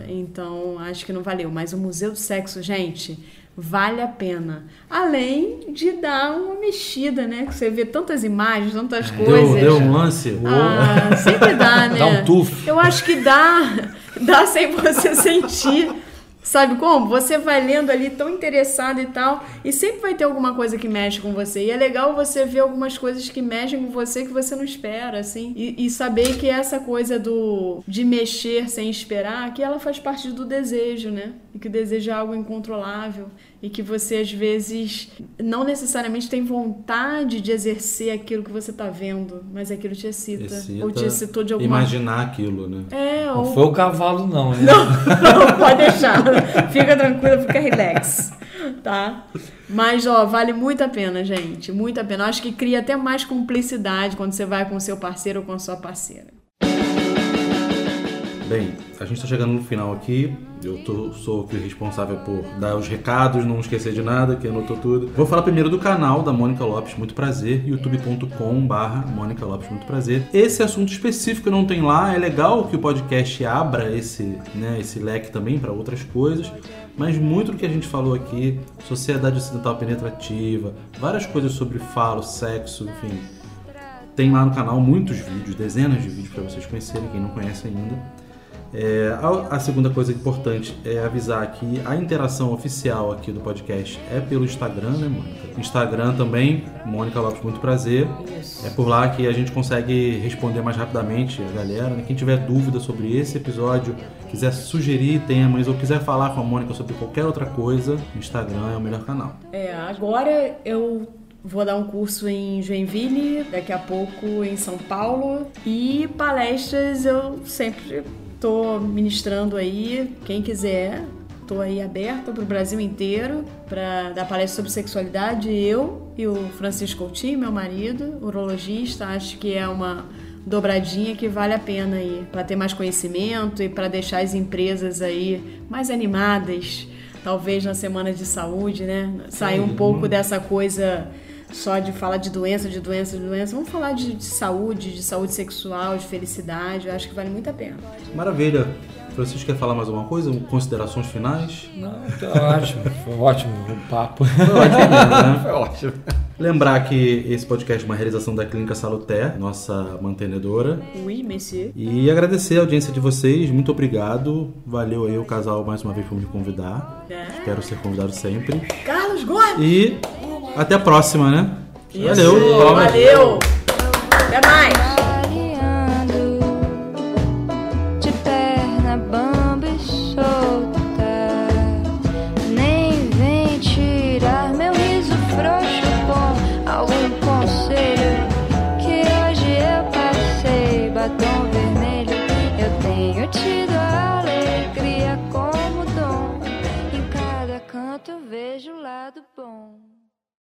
É. 0.00 0.12
Então, 0.12 0.78
acho 0.78 1.04
que 1.04 1.12
não 1.12 1.22
valeu. 1.22 1.50
Mas 1.50 1.72
o 1.72 1.76
Museu 1.76 2.12
do 2.12 2.18
Sexo, 2.18 2.62
gente, 2.62 3.18
vale 3.56 4.00
a 4.02 4.06
pena. 4.06 4.64
Além 4.88 5.72
de 5.72 5.92
dar 5.92 6.32
uma 6.32 6.54
mexida, 6.60 7.26
né? 7.26 7.46
Que 7.46 7.54
você 7.54 7.70
vê 7.70 7.84
tantas 7.84 8.24
imagens, 8.24 8.72
tantas 8.72 9.10
Deu, 9.10 9.24
coisas. 9.24 9.60
deu 9.60 9.76
um 9.78 9.92
lance? 9.92 10.38
Ah, 10.44 11.16
sempre 11.16 11.54
dá, 11.54 11.88
né? 11.88 11.98
Dá 11.98 12.06
um 12.06 12.24
tufo. 12.24 12.68
Eu 12.68 12.78
acho 12.78 13.04
que 13.04 13.16
dá, 13.16 13.90
dá 14.20 14.46
sem 14.46 14.72
você 14.72 15.14
sentir. 15.14 15.90
Sabe 16.46 16.76
como? 16.76 17.08
Você 17.08 17.38
vai 17.38 17.60
lendo 17.66 17.90
ali 17.90 18.08
tão 18.08 18.30
interessado 18.30 19.00
e 19.00 19.06
tal, 19.06 19.44
e 19.64 19.72
sempre 19.72 19.98
vai 20.00 20.14
ter 20.14 20.22
alguma 20.22 20.54
coisa 20.54 20.78
que 20.78 20.88
mexe 20.88 21.20
com 21.20 21.32
você. 21.32 21.64
E 21.64 21.72
é 21.72 21.76
legal 21.76 22.14
você 22.14 22.46
ver 22.46 22.60
algumas 22.60 22.96
coisas 22.96 23.28
que 23.28 23.42
mexem 23.42 23.84
com 23.84 23.90
você 23.90 24.24
que 24.24 24.32
você 24.32 24.54
não 24.54 24.62
espera, 24.62 25.18
assim. 25.18 25.52
E, 25.56 25.84
e 25.84 25.90
saber 25.90 26.38
que 26.38 26.48
essa 26.48 26.78
coisa 26.78 27.18
do 27.18 27.82
de 27.86 28.04
mexer 28.04 28.70
sem 28.70 28.88
esperar, 28.88 29.52
que 29.52 29.60
ela 29.60 29.80
faz 29.80 29.98
parte 29.98 30.30
do 30.30 30.44
desejo, 30.44 31.10
né? 31.10 31.32
E 31.52 31.58
que 31.58 31.66
o 31.66 31.70
desejo 31.70 32.10
é 32.10 32.14
algo 32.14 32.32
incontrolável. 32.32 33.26
E 33.60 33.68
que 33.68 33.82
você, 33.82 34.18
às 34.18 34.30
vezes, 34.30 35.08
não 35.42 35.64
necessariamente 35.64 36.28
tem 36.28 36.44
vontade 36.44 37.40
de 37.40 37.50
exercer 37.50 38.12
aquilo 38.12 38.44
que 38.44 38.52
você 38.52 38.72
tá 38.72 38.88
vendo, 38.90 39.44
mas 39.52 39.70
aquilo 39.72 39.96
te 39.96 40.06
excita. 40.06 40.44
Excita 40.44 40.84
ou 40.84 40.92
te 40.92 41.04
excitou 41.04 41.42
de 41.42 41.54
alguma 41.54 41.78
Imaginar 41.78 42.20
aquilo, 42.20 42.68
né? 42.68 42.84
É, 42.90 43.26
Não 43.26 43.38
ou 43.38 43.54
foi 43.54 43.64
o 43.64 43.72
cavalo, 43.72 44.26
não, 44.26 44.52
né? 44.52 44.58
não, 44.70 45.58
pode 45.58 45.78
deixar. 45.78 46.22
Fica 46.72 46.96
tranquila, 46.96 47.38
fica 47.40 47.58
relax. 47.58 48.32
Tá? 48.82 49.26
Mas, 49.68 50.06
ó, 50.06 50.24
vale 50.26 50.52
muito 50.52 50.82
a 50.82 50.88
pena, 50.88 51.24
gente. 51.24 51.72
Muito 51.72 52.00
a 52.00 52.04
pena. 52.04 52.26
Acho 52.26 52.42
que 52.42 52.52
cria 52.52 52.80
até 52.80 52.96
mais 52.96 53.24
cumplicidade 53.24 54.16
quando 54.16 54.32
você 54.32 54.44
vai 54.44 54.68
com 54.68 54.76
o 54.76 54.80
seu 54.80 54.96
parceiro 54.96 55.40
ou 55.40 55.46
com 55.46 55.52
a 55.52 55.58
sua 55.58 55.76
parceira. 55.76 56.35
Bem, 58.48 58.74
a 59.00 59.04
gente 59.04 59.16
está 59.16 59.26
chegando 59.26 59.52
no 59.52 59.62
final 59.64 59.92
aqui. 59.92 60.32
Eu 60.62 60.78
tô, 60.84 61.12
sou 61.12 61.44
aqui 61.44 61.56
responsável 61.56 62.16
por 62.18 62.44
dar 62.60 62.76
os 62.76 62.86
recados, 62.86 63.44
não 63.44 63.58
esquecer 63.58 63.92
de 63.92 64.00
nada, 64.00 64.36
que 64.36 64.46
anotou 64.46 64.76
tudo. 64.76 65.08
Vou 65.08 65.26
falar 65.26 65.42
primeiro 65.42 65.68
do 65.68 65.80
canal 65.80 66.22
da 66.22 66.32
Mônica 66.32 66.64
Lopes, 66.64 66.96
muito 66.96 67.12
prazer, 67.12 67.66
youtube.com 67.66 68.66
barra 68.66 69.04
Mônica 69.04 69.44
Lopes, 69.44 69.68
muito 69.68 69.84
prazer. 69.84 70.22
Esse 70.32 70.62
assunto 70.62 70.92
específico 70.92 71.50
não 71.50 71.64
tem 71.66 71.82
lá, 71.82 72.14
é 72.14 72.18
legal 72.18 72.68
que 72.68 72.76
o 72.76 72.78
podcast 72.78 73.44
abra 73.44 73.94
esse, 73.94 74.22
né, 74.54 74.78
esse 74.80 75.00
leque 75.00 75.30
também 75.30 75.58
para 75.58 75.72
outras 75.72 76.04
coisas, 76.04 76.50
mas 76.96 77.18
muito 77.18 77.50
do 77.50 77.58
que 77.58 77.66
a 77.66 77.68
gente 77.68 77.86
falou 77.86 78.14
aqui, 78.14 78.60
sociedade 78.84 79.38
ocidental 79.38 79.76
penetrativa, 79.76 80.72
várias 81.00 81.26
coisas 81.26 81.52
sobre 81.52 81.78
falo, 81.78 82.22
sexo, 82.22 82.84
enfim, 82.88 83.18
tem 84.14 84.30
lá 84.30 84.44
no 84.44 84.54
canal 84.54 84.80
muitos 84.80 85.18
vídeos, 85.18 85.54
dezenas 85.54 86.02
de 86.02 86.08
vídeos 86.08 86.32
para 86.32 86.44
vocês 86.44 86.64
conhecerem, 86.64 87.08
quem 87.08 87.20
não 87.20 87.28
conhece 87.30 87.66
ainda. 87.66 88.25
É, 88.78 89.16
a, 89.22 89.56
a 89.56 89.58
segunda 89.58 89.88
coisa 89.88 90.12
importante 90.12 90.76
é 90.84 90.98
avisar 90.98 91.50
que 91.52 91.80
a 91.86 91.96
interação 91.96 92.52
oficial 92.52 93.10
aqui 93.10 93.32
do 93.32 93.40
podcast 93.40 93.98
é 94.12 94.20
pelo 94.20 94.44
Instagram, 94.44 94.90
né, 94.90 95.08
Mônica? 95.08 95.58
Instagram 95.58 96.14
também, 96.14 96.64
Mônica 96.84 97.18
Lopes, 97.18 97.42
muito 97.42 97.58
prazer. 97.58 98.06
É 98.66 98.68
por 98.68 98.86
lá 98.86 99.08
que 99.08 99.26
a 99.26 99.32
gente 99.32 99.50
consegue 99.50 100.18
responder 100.18 100.60
mais 100.60 100.76
rapidamente 100.76 101.40
a 101.42 101.56
galera. 101.56 101.88
né? 101.88 102.04
Quem 102.06 102.14
tiver 102.14 102.36
dúvida 102.36 102.78
sobre 102.78 103.16
esse 103.16 103.38
episódio, 103.38 103.96
quiser 104.30 104.52
sugerir 104.52 105.20
temas 105.20 105.66
ou 105.68 105.74
quiser 105.74 106.00
falar 106.00 106.34
com 106.34 106.40
a 106.40 106.44
Mônica 106.44 106.74
sobre 106.74 106.92
qualquer 106.94 107.24
outra 107.24 107.46
coisa, 107.46 107.96
o 108.14 108.18
Instagram 108.18 108.74
é 108.74 108.76
o 108.76 108.80
melhor 108.80 109.04
canal. 109.06 109.36
É, 109.52 109.74
agora 109.74 110.58
eu 110.66 111.08
vou 111.42 111.64
dar 111.64 111.76
um 111.76 111.84
curso 111.84 112.28
em 112.28 112.60
Joinville, 112.60 113.44
daqui 113.44 113.72
a 113.72 113.78
pouco 113.78 114.44
em 114.44 114.58
São 114.58 114.76
Paulo. 114.76 115.46
E 115.64 116.08
palestras 116.18 117.06
eu 117.06 117.38
sempre 117.46 118.04
tô 118.40 118.78
ministrando 118.78 119.56
aí. 119.56 120.14
Quem 120.24 120.42
quiser, 120.42 121.04
tô 121.46 121.60
aí 121.60 121.80
aberta 121.80 122.32
para 122.32 122.42
o 122.42 122.46
Brasil 122.46 122.80
inteiro 122.80 123.44
para 123.68 124.10
dar 124.10 124.26
palestra 124.26 124.56
sobre 124.56 124.70
sexualidade. 124.70 125.50
Eu 125.50 126.12
e 126.16 126.26
o 126.26 126.48
Francisco 126.58 127.04
Coutinho, 127.04 127.38
meu 127.38 127.52
marido, 127.52 128.18
urologista, 128.22 129.06
acho 129.06 129.38
que 129.38 129.54
é 129.54 129.66
uma 129.66 130.06
dobradinha 130.44 131.16
que 131.16 131.26
vale 131.28 131.54
a 131.54 131.58
pena 131.58 131.96
aí 131.96 132.24
para 132.30 132.44
ter 132.44 132.54
mais 132.54 132.72
conhecimento 132.72 133.62
e 133.62 133.68
para 133.68 133.88
deixar 133.88 134.22
as 134.22 134.32
empresas 134.32 135.02
aí 135.02 135.60
mais 135.68 135.90
animadas 135.90 136.86
talvez 137.26 137.64
na 137.64 137.74
semana 137.74 138.12
de 138.12 138.24
saúde, 138.24 138.84
né? 138.84 139.12
Sair 139.30 139.58
um 139.58 139.74
pouco 139.74 140.06
dessa 140.06 140.38
coisa 140.38 141.08
só 141.56 141.78
de 141.78 141.92
falar 141.92 142.18
de 142.18 142.30
doença, 142.30 142.68
de 142.68 142.80
doença, 142.80 143.16
de 143.16 143.24
doença. 143.24 143.54
Vamos 143.54 143.70
falar 143.70 143.92
de, 143.92 144.14
de 144.14 144.24
saúde, 144.24 144.92
de 144.92 145.02
saúde 145.02 145.32
sexual, 145.32 145.96
de 145.96 146.06
felicidade. 146.06 146.86
Eu 146.86 146.94
acho 146.94 147.08
que 147.08 147.14
vale 147.14 147.30
muito 147.30 147.48
a 147.48 147.52
pena. 147.52 147.76
Maravilha. 148.14 148.66
Francisco 149.14 149.46
quer 149.46 149.56
falar 149.56 149.74
mais 149.74 149.88
alguma 149.88 150.06
coisa? 150.06 150.30
Considerações 150.50 151.06
finais? 151.06 151.70
Não, 151.74 151.90
tá 152.20 152.56
ótimo. 152.58 152.82
Foi 153.02 153.14
ótimo 153.18 153.52
o 153.66 153.88
papo. 153.88 154.26
Foi 154.26 154.44
ótimo 154.44 154.78
mesmo, 154.78 155.10
né? 155.10 155.40
Foi 155.42 155.50
ótimo. 155.52 155.92
Lembrar 156.38 156.84
que 156.84 157.24
esse 157.26 157.46
podcast 157.46 157.82
é 157.82 157.86
uma 157.86 157.94
realização 157.94 158.34
da 158.34 158.44
Clínica 158.44 158.74
Saluté, 158.74 159.34
nossa 159.38 159.98
mantenedora. 160.02 160.78
Oui, 161.02 161.22
monsieur. 161.22 161.72
E 161.74 162.10
agradecer 162.10 162.58
a 162.58 162.60
audiência 162.60 162.92
de 162.92 163.00
vocês, 163.00 163.50
muito 163.50 163.72
obrigado. 163.72 164.52
Valeu 164.66 165.06
aí 165.06 165.16
o 165.16 165.24
casal 165.24 165.64
mais 165.64 165.82
uma 165.82 165.94
vez 165.94 166.06
por 166.06 166.18
me 166.20 166.26
convidar. 166.26 167.06
É. 167.08 167.38
Espero 167.38 167.62
ser 167.62 167.78
convidado 167.78 168.12
sempre. 168.12 168.60
Carlos 168.84 169.24
Gomes! 169.24 169.60
E 169.60 169.98
até 170.56 170.74
a 170.74 170.78
próxima, 170.78 171.30
né? 171.30 171.50
Isso. 171.94 172.08
Valeu. 172.08 172.74
Valeu. 172.74 173.38
Até 174.10 174.40
mais. 174.46 174.85